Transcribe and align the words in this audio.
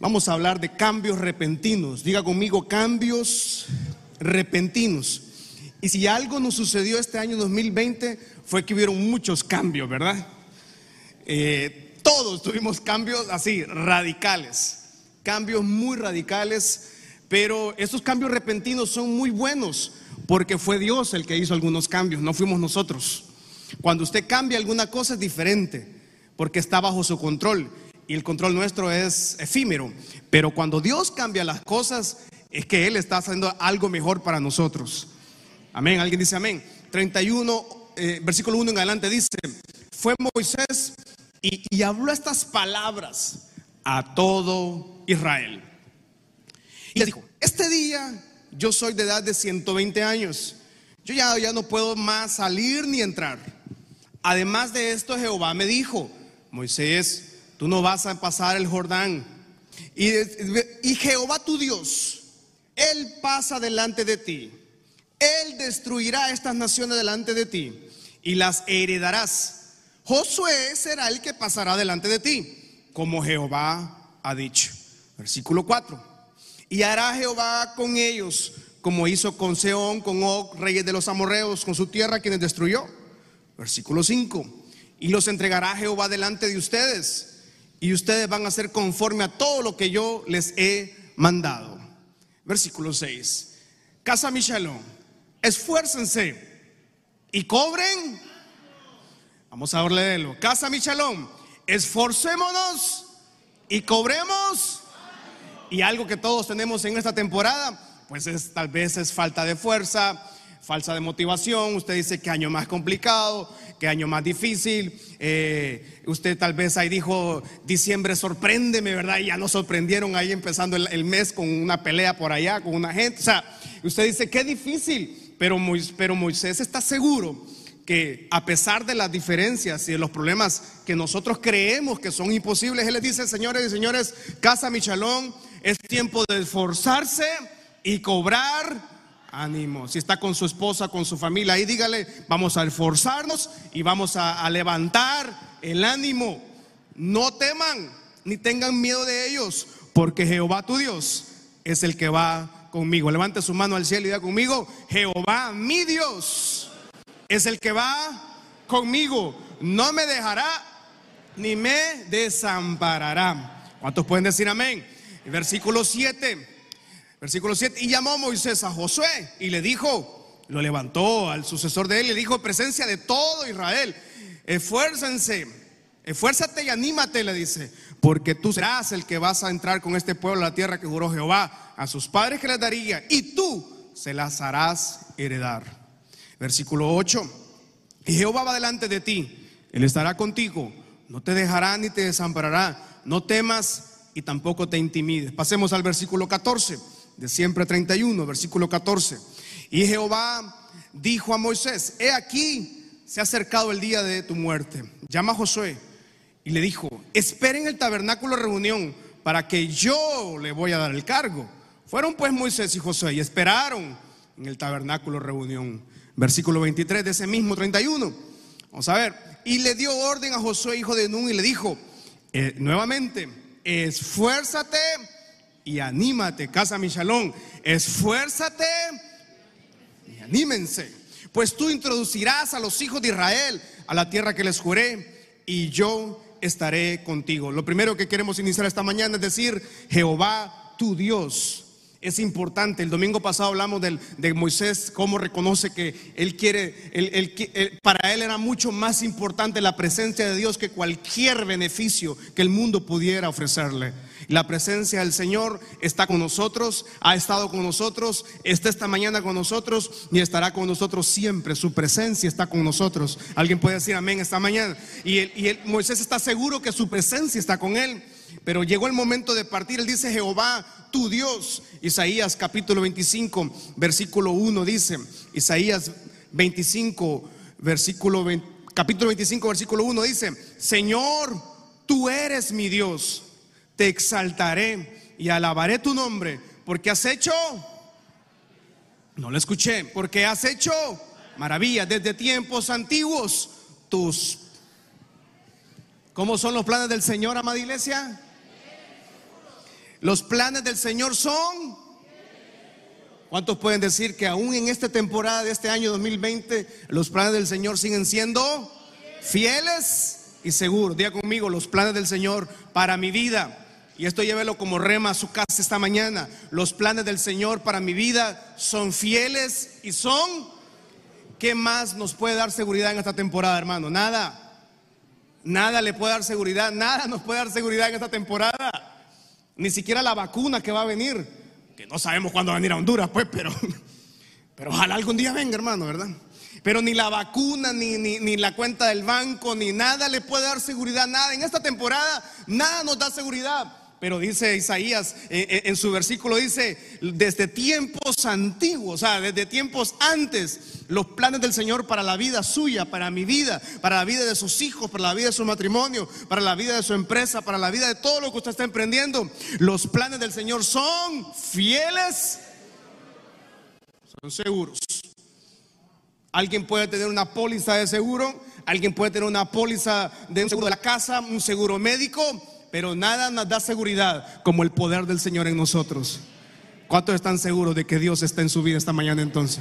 Vamos 0.00 0.28
a 0.28 0.32
hablar 0.32 0.58
de 0.58 0.72
cambios 0.72 1.18
repentinos. 1.18 2.02
Diga 2.02 2.22
conmigo, 2.22 2.66
cambios 2.66 3.66
repentinos. 4.18 5.20
Y 5.82 5.90
si 5.90 6.06
algo 6.06 6.40
nos 6.40 6.54
sucedió 6.54 6.98
este 6.98 7.18
año 7.18 7.36
2020 7.36 8.18
fue 8.46 8.64
que 8.64 8.72
hubieron 8.72 9.10
muchos 9.10 9.44
cambios, 9.44 9.90
¿verdad? 9.90 10.26
Eh, 11.26 11.98
todos 12.02 12.42
tuvimos 12.42 12.80
cambios 12.80 13.28
así, 13.28 13.62
radicales. 13.62 14.78
Cambios 15.22 15.64
muy 15.64 15.98
radicales, 15.98 16.92
pero 17.28 17.74
esos 17.76 18.00
cambios 18.00 18.30
repentinos 18.30 18.88
son 18.88 19.14
muy 19.14 19.28
buenos 19.28 19.92
porque 20.26 20.56
fue 20.56 20.78
Dios 20.78 21.12
el 21.12 21.26
que 21.26 21.36
hizo 21.36 21.52
algunos 21.52 21.88
cambios, 21.88 22.22
no 22.22 22.32
fuimos 22.32 22.58
nosotros. 22.58 23.24
Cuando 23.82 24.04
usted 24.04 24.26
cambia 24.26 24.56
alguna 24.56 24.90
cosa 24.90 25.12
es 25.12 25.20
diferente 25.20 25.86
porque 26.36 26.58
está 26.58 26.80
bajo 26.80 27.04
su 27.04 27.18
control 27.18 27.70
y 28.10 28.14
el 28.14 28.24
control 28.24 28.56
nuestro 28.56 28.90
es 28.90 29.36
efímero. 29.38 29.92
Pero 30.30 30.52
cuando 30.52 30.80
Dios 30.80 31.12
cambia 31.12 31.44
las 31.44 31.60
cosas 31.60 32.16
es 32.50 32.66
que 32.66 32.88
Él 32.88 32.96
está 32.96 33.18
haciendo 33.18 33.54
algo 33.60 33.88
mejor 33.88 34.24
para 34.24 34.40
nosotros. 34.40 35.06
Amén. 35.72 36.00
Alguien 36.00 36.18
dice 36.18 36.34
amén. 36.34 36.60
31, 36.90 37.92
eh, 37.94 38.18
versículo 38.20 38.58
1 38.58 38.72
en 38.72 38.78
adelante 38.78 39.08
dice, 39.08 39.28
fue 39.92 40.16
Moisés 40.34 40.94
y, 41.40 41.82
habló 41.82 42.10
estas 42.10 42.44
palabras 42.44 43.46
a 43.84 44.12
todo 44.16 45.04
Israel. 45.06 45.62
Y 46.94 46.98
le 46.98 47.06
dijo, 47.06 47.22
este 47.38 47.68
día 47.68 48.24
yo 48.50 48.72
soy 48.72 48.92
de 48.94 49.04
edad 49.04 49.22
de 49.22 49.34
120 49.34 50.02
años. 50.02 50.56
Yo 51.04 51.14
ya, 51.14 51.38
ya 51.38 51.52
no 51.52 51.62
puedo 51.62 51.94
más 51.94 52.32
salir 52.32 52.88
ni 52.88 53.02
entrar. 53.02 53.38
Además 54.20 54.72
de 54.72 54.90
esto, 54.90 55.16
Jehová 55.16 55.54
me 55.54 55.64
dijo, 55.64 56.10
Moisés, 56.50 57.29
tú 57.60 57.68
no 57.68 57.82
vas 57.82 58.06
a 58.06 58.18
pasar 58.18 58.56
el 58.56 58.66
Jordán. 58.66 59.22
Y, 59.94 60.08
y 60.82 60.94
Jehová 60.94 61.44
tu 61.44 61.58
Dios, 61.58 62.22
Él 62.74 63.16
pasa 63.20 63.60
delante 63.60 64.06
de 64.06 64.16
ti. 64.16 64.50
Él 65.18 65.58
destruirá 65.58 66.30
estas 66.30 66.54
naciones 66.54 66.96
delante 66.96 67.34
de 67.34 67.44
ti 67.44 67.78
y 68.22 68.36
las 68.36 68.64
heredarás. 68.66 69.74
Josué 70.04 70.74
será 70.74 71.08
el 71.08 71.20
que 71.20 71.34
pasará 71.34 71.76
delante 71.76 72.08
de 72.08 72.18
ti, 72.18 72.88
como 72.94 73.22
Jehová 73.22 74.08
ha 74.22 74.34
dicho. 74.34 74.70
Versículo 75.18 75.66
4. 75.66 76.02
Y 76.70 76.80
hará 76.80 77.14
Jehová 77.14 77.74
con 77.76 77.98
ellos 77.98 78.54
como 78.80 79.06
hizo 79.06 79.36
con 79.36 79.54
Seón, 79.54 80.00
con 80.00 80.22
Og, 80.22 80.58
reyes 80.58 80.86
de 80.86 80.94
los 80.94 81.08
amorreos, 81.08 81.66
con 81.66 81.74
su 81.74 81.88
tierra, 81.88 82.20
quienes 82.20 82.40
destruyó. 82.40 82.86
Versículo 83.58 84.02
5. 84.02 84.46
Y 84.98 85.08
los 85.08 85.28
entregará 85.28 85.76
Jehová 85.76 86.08
delante 86.08 86.48
de 86.48 86.56
ustedes, 86.56 87.29
y 87.80 87.94
ustedes 87.94 88.28
van 88.28 88.46
a 88.46 88.50
ser 88.50 88.70
conforme 88.70 89.24
a 89.24 89.38
todo 89.38 89.62
lo 89.62 89.76
que 89.76 89.90
yo 89.90 90.22
les 90.28 90.52
he 90.58 91.12
mandado. 91.16 91.80
Versículo 92.44 92.92
6. 92.92 93.58
Casa 94.02 94.30
Michelón, 94.30 94.80
esfuércense 95.40 96.48
y 97.32 97.44
cobren. 97.44 98.20
Vamos 99.48 99.72
a 99.74 99.82
leerlo. 99.88 100.38
Casa 100.38 100.68
Michelón, 100.68 101.28
esforcémonos 101.66 103.06
y 103.68 103.82
cobremos 103.82 104.80
y 105.70 105.82
algo 105.82 106.06
que 106.06 106.16
todos 106.16 106.48
tenemos 106.48 106.84
en 106.84 106.98
esta 106.98 107.14
temporada, 107.14 108.04
pues 108.08 108.26
es 108.26 108.52
tal 108.52 108.68
vez 108.68 108.96
es 108.96 109.12
falta 109.12 109.44
de 109.44 109.56
fuerza, 109.56 110.20
falsa 110.70 110.94
de 110.94 111.00
motivación. 111.00 111.74
Usted 111.74 111.94
dice 111.94 112.20
que 112.20 112.30
año 112.30 112.48
más 112.48 112.68
complicado, 112.68 113.52
que 113.80 113.88
año 113.88 114.06
más 114.06 114.22
difícil. 114.22 114.92
Eh, 115.18 116.00
usted 116.06 116.38
tal 116.38 116.52
vez 116.52 116.76
ahí 116.76 116.88
dijo, 116.88 117.42
diciembre 117.66 118.14
sorpréndeme, 118.14 118.94
¿verdad? 118.94 119.18
Y 119.18 119.26
ya 119.26 119.36
nos 119.36 119.50
sorprendieron 119.50 120.14
ahí 120.14 120.30
empezando 120.30 120.76
el, 120.76 121.04
mes 121.04 121.32
con 121.32 121.48
una 121.48 121.82
pelea 121.82 122.16
por 122.16 122.30
allá, 122.30 122.60
con 122.60 122.72
una 122.72 122.92
gente. 122.92 123.18
O 123.18 123.22
sea, 123.24 123.42
usted 123.82 124.04
dice, 124.04 124.30
qué 124.30 124.44
difícil, 124.44 125.34
pero, 125.40 125.58
pero 125.96 126.14
Moisés 126.14 126.60
está 126.60 126.80
seguro 126.80 127.44
que 127.84 128.28
a 128.30 128.44
pesar 128.44 128.86
de 128.86 128.94
las 128.94 129.10
diferencias 129.10 129.88
y 129.88 129.92
de 129.92 129.98
los 129.98 130.10
problemas 130.10 130.82
que 130.86 130.94
nosotros 130.94 131.40
creemos 131.42 131.98
que 131.98 132.12
son 132.12 132.30
imposibles, 132.30 132.86
Él 132.86 132.94
les 132.94 133.02
dice, 133.02 133.26
señores 133.26 133.66
y 133.66 133.70
señores, 133.70 134.14
casa 134.38 134.70
Michalón, 134.70 135.34
es 135.64 135.78
tiempo 135.78 136.22
de 136.28 136.38
esforzarse 136.38 137.26
y 137.82 137.98
cobrar 137.98 138.89
ánimo. 139.32 139.88
Si 139.88 139.98
está 139.98 140.18
con 140.18 140.34
su 140.34 140.44
esposa, 140.44 140.88
con 140.88 141.04
su 141.04 141.16
familia, 141.16 141.54
ahí 141.54 141.64
dígale, 141.64 142.06
vamos 142.28 142.56
a 142.56 142.64
esforzarnos 142.64 143.50
y 143.72 143.82
vamos 143.82 144.16
a, 144.16 144.48
levantar 144.50 145.58
el 145.62 145.84
ánimo. 145.84 146.42
No 146.94 147.32
teman 147.34 147.90
ni 148.24 148.36
tengan 148.36 148.80
miedo 148.80 149.04
de 149.04 149.28
ellos, 149.28 149.66
porque 149.92 150.26
Jehová 150.26 150.64
tu 150.64 150.76
Dios 150.76 151.24
es 151.64 151.82
el 151.82 151.96
que 151.96 152.08
va 152.08 152.68
conmigo. 152.70 153.10
Levante 153.10 153.42
su 153.42 153.54
mano 153.54 153.76
al 153.76 153.86
cielo 153.86 154.02
y 154.02 154.04
diga 154.10 154.20
conmigo, 154.20 154.68
Jehová 154.88 155.52
mi 155.52 155.84
Dios 155.84 156.70
es 157.28 157.46
el 157.46 157.58
que 157.58 157.72
va 157.72 158.38
conmigo. 158.66 159.36
No 159.60 159.92
me 159.92 160.06
dejará 160.06 160.64
ni 161.36 161.56
me 161.56 162.04
desamparará. 162.08 163.68
¿Cuántos 163.80 164.04
pueden 164.06 164.24
decir 164.24 164.48
amén? 164.48 164.86
Versículo 165.24 165.84
7. 165.84 166.49
Versículo 167.20 167.54
7. 167.54 167.82
Y 167.82 167.88
llamó 167.88 168.16
Moisés 168.18 168.64
a 168.64 168.70
Josué 168.70 169.34
y 169.38 169.50
le 169.50 169.60
dijo, 169.60 170.42
lo 170.48 170.62
levantó 170.62 171.30
al 171.30 171.44
sucesor 171.44 171.86
de 171.86 172.00
él, 172.00 172.08
le 172.08 172.14
dijo, 172.14 172.42
presencia 172.42 172.86
de 172.86 172.96
todo 172.96 173.46
Israel, 173.48 173.94
esfuércense, 174.46 175.46
esfuérzate 176.02 176.64
y 176.64 176.70
anímate, 176.70 177.22
le 177.22 177.32
dice, 177.32 177.72
porque 178.00 178.34
tú 178.34 178.52
serás 178.52 178.92
el 178.92 179.06
que 179.06 179.18
vas 179.18 179.44
a 179.44 179.50
entrar 179.50 179.80
con 179.80 179.94
este 179.94 180.14
pueblo 180.14 180.40
a 180.40 180.48
la 180.50 180.54
tierra 180.54 180.80
que 180.80 180.86
juró 180.86 181.10
Jehová 181.10 181.74
a 181.76 181.86
sus 181.86 182.08
padres 182.08 182.40
que 182.40 182.48
les 182.48 182.58
daría, 182.58 183.04
y 183.08 183.34
tú 183.34 183.92
se 183.94 184.12
las 184.12 184.40
harás 184.40 185.06
heredar. 185.16 185.62
Versículo 186.38 186.94
8. 186.94 187.46
Y 188.06 188.14
Jehová 188.14 188.42
va 188.42 188.54
delante 188.54 188.88
de 188.88 189.00
ti, 189.00 189.48
Él 189.72 189.84
estará 189.84 190.16
contigo, 190.16 190.72
no 191.08 191.22
te 191.22 191.34
dejará 191.34 191.76
ni 191.78 191.90
te 191.90 192.04
desamparará, 192.04 193.02
no 193.04 193.22
temas 193.22 193.90
y 194.14 194.22
tampoco 194.22 194.68
te 194.68 194.78
intimides. 194.78 195.32
Pasemos 195.32 195.72
al 195.72 195.82
versículo 195.82 196.26
14, 196.26 196.78
de 197.20 197.28
siempre 197.28 197.66
31, 197.66 198.24
versículo 198.24 198.68
14. 198.68 199.18
Y 199.70 199.86
Jehová 199.86 200.70
dijo 200.94 201.34
a 201.34 201.38
Moisés, 201.38 201.94
he 201.98 202.10
aquí, 202.10 202.88
se 203.04 203.20
ha 203.20 203.24
acercado 203.24 203.70
el 203.70 203.78
día 203.78 204.02
de 204.02 204.22
tu 204.22 204.34
muerte. 204.34 204.82
Llama 205.06 205.32
a 205.32 205.34
Josué 205.34 205.76
y 206.44 206.50
le 206.50 206.62
dijo, 206.62 206.88
esperen 207.12 207.66
el 207.66 207.76
tabernáculo 207.76 208.36
de 208.36 208.42
reunión 208.42 208.94
para 209.22 209.46
que 209.46 209.68
yo 209.68 210.38
le 210.40 210.50
voy 210.52 210.72
a 210.72 210.78
dar 210.78 210.92
el 210.92 211.04
cargo. 211.04 211.46
Fueron 211.86 212.14
pues 212.14 212.32
Moisés 212.32 212.74
y 212.74 212.78
Josué 212.78 213.12
y 213.12 213.20
esperaron 213.20 213.98
en 214.38 214.46
el 214.46 214.56
tabernáculo 214.56 215.20
de 215.20 215.26
reunión. 215.26 215.82
Versículo 216.16 216.60
23 216.60 217.04
de 217.04 217.10
ese 217.10 217.26
mismo 217.26 217.54
31. 217.54 218.14
Vamos 218.70 218.88
a 218.88 218.94
ver. 218.94 219.14
Y 219.44 219.58
le 219.58 219.74
dio 219.74 219.94
orden 219.94 220.32
a 220.32 220.38
Josué, 220.38 220.78
hijo 220.78 220.94
de 220.94 221.08
Nun, 221.08 221.28
y 221.28 221.34
le 221.34 221.42
dijo, 221.42 221.76
eh, 222.32 222.54
nuevamente, 222.56 223.28
esfuérzate 223.62 224.78
y 225.64 225.80
anímate, 225.80 226.48
casa 226.48 226.78
Michalón, 226.78 227.34
esfuérzate 227.62 228.64
y 230.06 230.22
anímense, 230.22 230.92
pues 231.32 231.56
tú 231.56 231.70
introducirás 231.70 232.54
a 232.54 232.60
los 232.60 232.80
hijos 232.82 233.02
de 233.02 233.08
Israel 233.08 233.60
a 233.86 233.94
la 233.94 234.08
tierra 234.08 234.34
que 234.34 234.44
les 234.44 234.60
juré 234.60 235.42
y 235.46 235.70
yo 235.70 236.22
estaré 236.40 237.02
contigo. 237.04 237.52
Lo 237.52 237.64
primero 237.64 237.96
que 237.96 238.08
queremos 238.08 238.38
iniciar 238.38 238.66
esta 238.66 238.82
mañana 238.82 239.16
es 239.16 239.22
decir, 239.22 239.62
Jehová 239.90 240.74
tu 240.78 240.96
Dios 240.96 241.69
es 242.00 242.18
importante. 242.18 242.82
El 242.82 242.90
domingo 242.90 243.20
pasado 243.20 243.50
hablamos 243.50 243.82
de 243.82 244.34
Moisés, 244.34 244.90
cómo 244.92 245.18
reconoce 245.18 245.70
que 245.70 246.12
él 246.16 246.36
quiere, 246.36 247.78
para 247.82 248.12
él 248.14 248.22
era 248.22 248.38
mucho 248.38 248.72
más 248.72 249.02
importante 249.02 249.60
la 249.60 249.76
presencia 249.76 250.26
de 250.28 250.36
Dios 250.36 250.56
que 250.56 250.70
cualquier 250.70 251.44
beneficio 251.44 252.16
que 252.34 252.42
el 252.42 252.48
mundo 252.48 252.86
pudiera 252.86 253.28
ofrecerle. 253.28 253.92
La 254.28 254.46
presencia 254.46 255.00
del 255.00 255.12
Señor 255.12 255.60
está 255.80 256.06
con 256.06 256.20
nosotros, 256.20 256.86
ha 257.00 257.16
estado 257.16 257.50
con 257.50 257.62
nosotros, 257.62 258.24
está 258.44 258.68
esta 258.68 258.86
mañana 258.86 259.22
con 259.22 259.34
nosotros 259.34 260.08
y 260.12 260.20
estará 260.20 260.52
con 260.52 260.68
nosotros 260.68 261.06
siempre. 261.06 261.56
Su 261.56 261.72
presencia 261.72 262.28
está 262.28 262.46
con 262.46 262.62
nosotros. 262.62 263.18
Alguien 263.34 263.58
puede 263.58 263.76
decir 263.76 263.96
amén 263.96 264.20
esta 264.20 264.38
mañana. 264.38 264.76
Y, 265.04 265.18
y 265.18 265.58
Moisés 265.64 266.00
está 266.00 266.18
seguro 266.18 266.62
que 266.62 266.72
su 266.72 266.88
presencia 266.88 267.38
está 267.38 267.58
con 267.58 267.76
él. 267.76 268.02
Pero 268.44 268.64
llegó 268.64 268.86
el 268.86 268.92
momento 268.92 269.34
de 269.34 269.44
partir. 269.44 269.80
Él 269.80 269.86
dice, 269.86 270.12
Jehová, 270.12 270.64
tu 270.90 271.08
Dios. 271.08 271.62
Isaías 271.82 272.36
capítulo 272.36 272.80
25, 272.80 273.74
versículo 273.76 274.32
1 274.32 274.64
dice, 274.64 274.98
Isaías 275.32 275.90
25, 276.32 277.30
versículo 277.58 278.26
capítulo 278.74 279.08
25, 279.08 279.48
versículo 279.48 279.84
1 279.84 280.02
dice, 280.02 280.32
Señor, 280.58 281.40
tú 281.86 282.08
eres 282.08 282.52
mi 282.52 282.68
Dios. 282.68 283.24
Te 283.76 283.88
exaltaré 283.88 285.14
y 285.18 285.28
alabaré 285.30 285.78
tu 285.78 285.94
nombre, 285.94 286.38
porque 286.64 286.90
has 286.90 287.04
hecho, 287.04 287.32
no 289.16 289.30
lo 289.30 289.38
escuché, 289.38 289.84
porque 289.84 290.26
has 290.26 290.44
hecho 290.44 290.72
maravillas 291.38 291.88
desde 291.88 292.14
tiempos 292.14 292.68
antiguos. 292.68 293.50
Tus 293.88 294.38
¿Cómo 296.12 296.36
son 296.36 296.54
los 296.54 296.64
planes 296.64 296.88
del 296.88 297.02
Señor, 297.02 297.38
amada 297.38 297.56
iglesia? 297.56 298.20
Los 300.00 300.22
planes 300.22 300.64
del 300.64 300.76
Señor 300.76 301.14
son... 301.14 301.90
¿Cuántos 303.28 303.58
pueden 303.58 303.80
decir 303.80 304.16
que 304.16 304.26
aún 304.26 304.54
en 304.54 304.66
esta 304.66 304.88
temporada 304.88 305.44
de 305.44 305.52
este 305.52 305.70
año 305.70 305.92
2020 305.92 306.66
los 306.88 307.10
planes 307.10 307.32
del 307.32 307.46
Señor 307.46 307.78
siguen 307.78 308.04
siendo 308.04 308.72
fieles 309.20 310.32
y 310.42 310.50
seguros? 310.50 310.96
Diga 310.96 311.12
conmigo, 311.12 311.48
los 311.48 311.68
planes 311.68 311.94
del 311.94 312.08
Señor 312.08 312.48
para 312.72 312.96
mi 312.96 313.12
vida. 313.12 313.66
Y 313.96 314.06
esto 314.06 314.24
llévelo 314.24 314.58
como 314.58 314.80
rema 314.80 315.10
a 315.10 315.14
su 315.14 315.30
casa 315.30 315.60
esta 315.60 315.78
mañana. 315.78 316.28
Los 316.50 316.72
planes 316.72 317.04
del 317.04 317.20
Señor 317.20 317.60
para 317.60 317.78
mi 317.78 317.92
vida 317.92 318.54
son 318.56 318.92
fieles 318.92 319.78
y 319.82 319.92
son... 319.92 320.58
¿Qué 321.38 321.54
más 321.54 321.94
nos 321.94 322.12
puede 322.12 322.34
dar 322.34 322.50
seguridad 322.50 322.90
en 322.92 322.98
esta 322.98 323.14
temporada, 323.14 323.56
hermano? 323.56 323.88
Nada. 323.88 324.60
Nada 325.44 325.80
le 325.80 325.94
puede 325.94 326.12
dar 326.12 326.24
seguridad. 326.24 326.72
Nada 326.72 327.06
nos 327.06 327.22
puede 327.22 327.38
dar 327.38 327.50
seguridad 327.50 327.88
en 327.88 327.94
esta 327.94 328.10
temporada. 328.10 328.89
Ni 329.60 329.70
siquiera 329.70 330.00
la 330.00 330.14
vacuna 330.14 330.62
que 330.62 330.72
va 330.72 330.80
a 330.80 330.86
venir, 330.86 331.28
que 331.76 331.86
no 331.86 331.98
sabemos 331.98 332.32
cuándo 332.32 332.50
va 332.50 332.56
a 332.56 332.60
venir 332.60 332.72
a 332.72 332.76
Honduras, 332.76 333.10
pues, 333.10 333.26
pero, 333.30 333.54
pero 334.54 334.70
ojalá 334.70 334.94
algún 334.94 335.18
día 335.18 335.34
venga, 335.34 335.54
hermano, 335.54 335.84
¿verdad? 335.84 336.08
Pero 336.62 336.80
ni 336.80 336.94
la 336.94 337.10
vacuna, 337.10 337.70
ni, 337.70 337.98
ni, 337.98 338.18
ni, 338.20 338.38
la 338.38 338.56
cuenta 338.56 338.86
del 338.86 339.02
banco, 339.02 339.54
ni 339.54 339.72
nada 339.74 340.08
le 340.08 340.22
puede 340.22 340.44
dar 340.44 340.62
seguridad, 340.62 341.06
nada. 341.06 341.34
En 341.34 341.42
esta 341.42 341.60
temporada, 341.60 342.24
nada 342.46 342.84
nos 342.84 342.98
da 342.98 343.10
seguridad. 343.10 343.70
Pero 344.00 344.18
dice 344.18 344.56
Isaías 344.56 345.14
eh, 345.28 345.46
eh, 345.50 345.62
en 345.66 345.76
su 345.76 345.92
versículo, 345.92 346.36
dice, 346.36 346.98
desde 347.02 347.46
tiempos 347.46 348.24
antiguos, 348.24 348.94
o 348.94 348.98
sea, 349.06 349.20
desde 349.20 349.44
tiempos 349.44 349.94
antes, 350.00 350.84
los 350.88 351.08
planes 351.08 351.42
del 351.42 351.52
Señor 351.52 351.86
para 351.86 352.02
la 352.02 352.16
vida 352.16 352.42
suya, 352.42 352.86
para 352.86 353.10
mi 353.10 353.26
vida, 353.26 353.60
para 353.82 353.96
la 353.96 354.06
vida 354.06 354.24
de 354.24 354.34
sus 354.34 354.62
hijos, 354.62 354.90
para 354.90 355.02
la 355.02 355.14
vida 355.14 355.26
de 355.26 355.32
su 355.32 355.44
matrimonio, 355.44 356.08
para 356.28 356.40
la 356.40 356.54
vida 356.54 356.76
de 356.76 356.82
su 356.82 356.94
empresa, 356.94 357.42
para 357.42 357.58
la 357.58 357.70
vida 357.70 357.88
de 357.88 357.94
todo 357.94 358.22
lo 358.22 358.32
que 358.32 358.38
usted 358.38 358.52
está 358.52 358.64
emprendiendo. 358.64 359.30
Los 359.58 359.86
planes 359.86 360.18
del 360.18 360.32
Señor 360.32 360.64
son 360.64 361.34
fieles, 361.34 362.40
son 364.22 364.30
seguros. 364.30 364.78
Alguien 366.32 366.66
puede 366.66 366.88
tener 366.88 367.06
una 367.06 367.34
póliza 367.34 367.74
de 367.74 367.86
seguro, 367.86 368.42
alguien 368.64 368.94
puede 368.94 369.10
tener 369.10 369.28
una 369.28 369.50
póliza 369.50 370.10
de 370.30 370.42
un 370.42 370.48
seguro 370.48 370.68
de 370.68 370.70
la 370.70 370.80
casa, 370.80 371.20
un 371.20 371.42
seguro 371.42 371.78
médico 371.78 372.49
pero 372.70 372.94
nada 372.94 373.30
nos 373.30 373.48
da 373.48 373.60
seguridad 373.60 374.42
como 374.42 374.62
el 374.62 374.70
poder 374.70 375.06
del 375.06 375.20
Señor 375.20 375.46
en 375.46 375.56
nosotros. 375.56 376.20
¿Cuántos 376.88 377.14
están 377.14 377.38
seguros 377.38 377.74
de 377.74 377.86
que 377.86 377.98
Dios 377.98 378.22
está 378.22 378.42
en 378.42 378.48
su 378.48 378.62
vida 378.62 378.78
esta 378.78 378.92
mañana 378.92 379.22
entonces? 379.22 379.60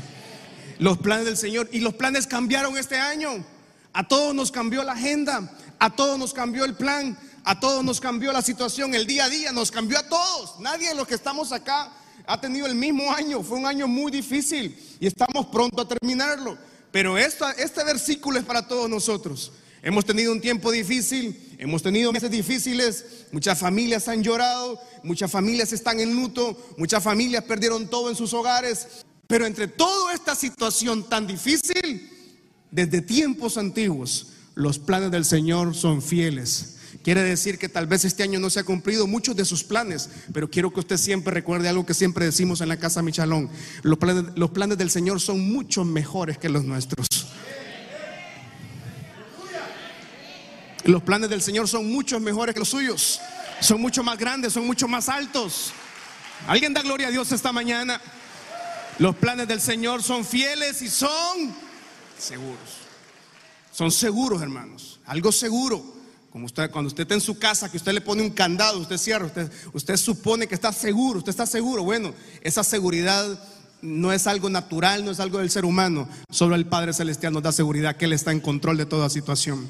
Los 0.80 0.98
planes 0.98 1.26
del 1.26 1.38
Señor 1.38 1.70
y 1.72 1.80
los 1.80 1.94
planes 1.94 2.26
cambiaron 2.26 2.78
este 2.78 2.98
año. 2.98 3.46
A 3.94 4.08
todos 4.08 4.34
nos 4.34 4.52
cambió 4.52 4.84
la 4.84 4.94
agenda, 4.94 5.52
a 5.80 5.90
todos 5.96 6.18
nos 6.18 6.34
cambió 6.34 6.64
el 6.66 6.76
plan, 6.76 7.18
a 7.44 7.60
todos 7.60 7.84
nos 7.84 8.00
cambió 8.00 8.32
la 8.32 8.42
situación, 8.42 8.94
el 8.94 9.06
día 9.06 9.26
a 9.26 9.30
día 9.30 9.52
nos 9.52 9.72
cambió 9.72 10.00
a 10.00 10.08
todos. 10.08 10.60
Nadie 10.60 10.90
de 10.90 10.96
los 10.96 11.08
que 11.08 11.16
estamos 11.16 11.52
acá 11.52 11.92
ha 12.26 12.40
tenido 12.40 12.68
el 12.68 12.76
mismo 12.76 13.12
año. 13.14 13.42
Fue 13.44 13.58
un 13.58 13.66
año 13.66 13.88
muy 13.88 14.12
difícil 14.12 14.78
y 15.00 15.08
estamos 15.08 15.48
pronto 15.48 15.82
a 15.82 15.88
terminarlo. 15.88 16.58
Pero 16.92 17.18
este 17.18 17.84
versículo 17.84 18.40
es 18.40 18.46
para 18.46 18.68
todos 18.68 18.90
nosotros. 18.90 19.52
Hemos 19.82 20.06
tenido 20.06 20.32
un 20.32 20.42
tiempo 20.42 20.72
difícil, 20.72 21.56
hemos 21.58 21.82
tenido 21.82 22.12
meses 22.12 22.30
difíciles, 22.30 23.06
muchas 23.32 23.58
familias 23.58 24.08
han 24.10 24.22
llorado, 24.22 24.80
muchas 25.04 25.32
familias 25.32 25.72
están 25.72 26.00
en 26.00 26.14
luto, 26.14 26.58
muchas 26.78 27.02
familias 27.02 27.46
perdieron 27.46 27.88
todo 27.90 28.10
en 28.10 28.16
sus 28.16 28.34
hogares, 28.34 28.88
pero 29.28 29.46
entre 29.46 29.68
toda 29.68 30.14
esta 30.14 30.36
situación 30.36 31.08
tan 31.08 31.28
difícil, 31.28 32.10
desde 32.72 33.02
tiempos 33.02 33.58
antiguos, 33.58 34.34
los 34.56 34.80
planes 34.80 35.12
del 35.12 35.24
Señor 35.24 35.74
son 35.74 36.02
fieles. 36.02 36.76
Quiere 37.02 37.24
decir 37.24 37.58
que 37.58 37.70
tal 37.70 37.88
vez 37.88 38.04
este 38.04 38.24
año 38.24 38.40
no 38.40 38.50
se 38.50 38.60
ha 38.60 38.64
cumplido 38.66 39.08
muchos 39.08 39.36
de 39.36 39.46
sus 39.46 39.64
planes, 39.64 40.10
pero 40.34 40.50
quiero 40.50 40.74
que 40.74 40.82
usted 40.82 40.98
siempre 40.98 41.34
recuerde 41.34 41.70
algo 41.70 41.86
que 41.86 41.94
siempre 41.94 42.26
decimos 42.26 42.60
en 42.60 42.68
la 42.68 42.78
casa 42.78 43.02
Michalón. 43.02 43.50
Los 43.84 43.98
planes, 43.98 44.26
los 44.36 44.52
planes 44.52 44.78
del 44.78 44.90
Señor 44.90 45.22
son 45.22 45.40
mucho 45.40 45.86
mejores 45.86 46.38
que 46.38 46.50
los 46.50 46.66
nuestros. 46.66 47.08
Los 50.90 51.04
planes 51.04 51.30
del 51.30 51.44
Señor 51.44 51.68
son 51.68 51.92
mucho 51.92 52.20
mejores 52.20 52.54
que 52.54 52.60
los 52.60 52.70
suyos. 52.70 53.22
Son 53.62 53.80
mucho 53.80 54.04
más 54.04 54.18
grandes, 54.18 54.54
son 54.54 54.66
mucho 54.66 54.88
más 54.88 55.08
altos. 55.08 55.72
Alguien 56.48 56.74
da 56.74 56.82
gloria 56.82 57.10
a 57.10 57.12
Dios 57.12 57.32
esta 57.32 57.52
mañana. 57.52 58.02
Los 58.98 59.16
planes 59.16 59.48
del 59.48 59.62
Señor 59.62 60.02
son 60.02 60.26
fieles 60.26 60.82
y 60.82 60.90
son 60.90 61.54
seguros. 62.18 62.58
Son 63.72 63.92
seguros, 63.92 64.42
hermanos. 64.42 65.00
Algo 65.06 65.32
seguro. 65.32 65.84
Como 66.32 66.48
usted, 66.48 66.72
cuando 66.72 66.88
usted 66.88 67.04
está 67.04 67.14
en 67.14 67.22
su 67.22 67.38
casa, 67.38 67.70
que 67.70 67.78
usted 67.78 67.94
le 67.94 68.02
pone 68.02 68.24
un 68.24 68.32
candado, 68.32 68.80
usted 68.80 68.98
cierra, 68.98 69.26
usted, 69.26 69.52
usted 69.74 69.96
supone 69.96 70.48
que 70.48 70.56
está 70.56 70.74
seguro, 70.74 71.20
usted 71.20 71.30
está 71.30 71.46
seguro. 71.46 71.84
Bueno, 71.84 72.16
esa 72.42 72.64
seguridad 72.64 73.40
no 73.84 74.12
es 74.12 74.26
algo 74.26 74.50
natural, 74.50 75.06
no 75.06 75.12
es 75.12 75.20
algo 75.20 75.38
del 75.38 75.52
ser 75.52 75.66
humano. 75.66 76.10
Solo 76.32 76.56
el 76.56 76.66
Padre 76.66 76.94
Celestial 76.94 77.34
nos 77.34 77.44
da 77.44 77.52
seguridad 77.52 77.96
que 77.96 78.06
Él 78.06 78.14
está 78.14 78.32
en 78.32 78.40
control 78.40 78.78
de 78.78 78.88
toda 78.88 79.10
situación. 79.10 79.68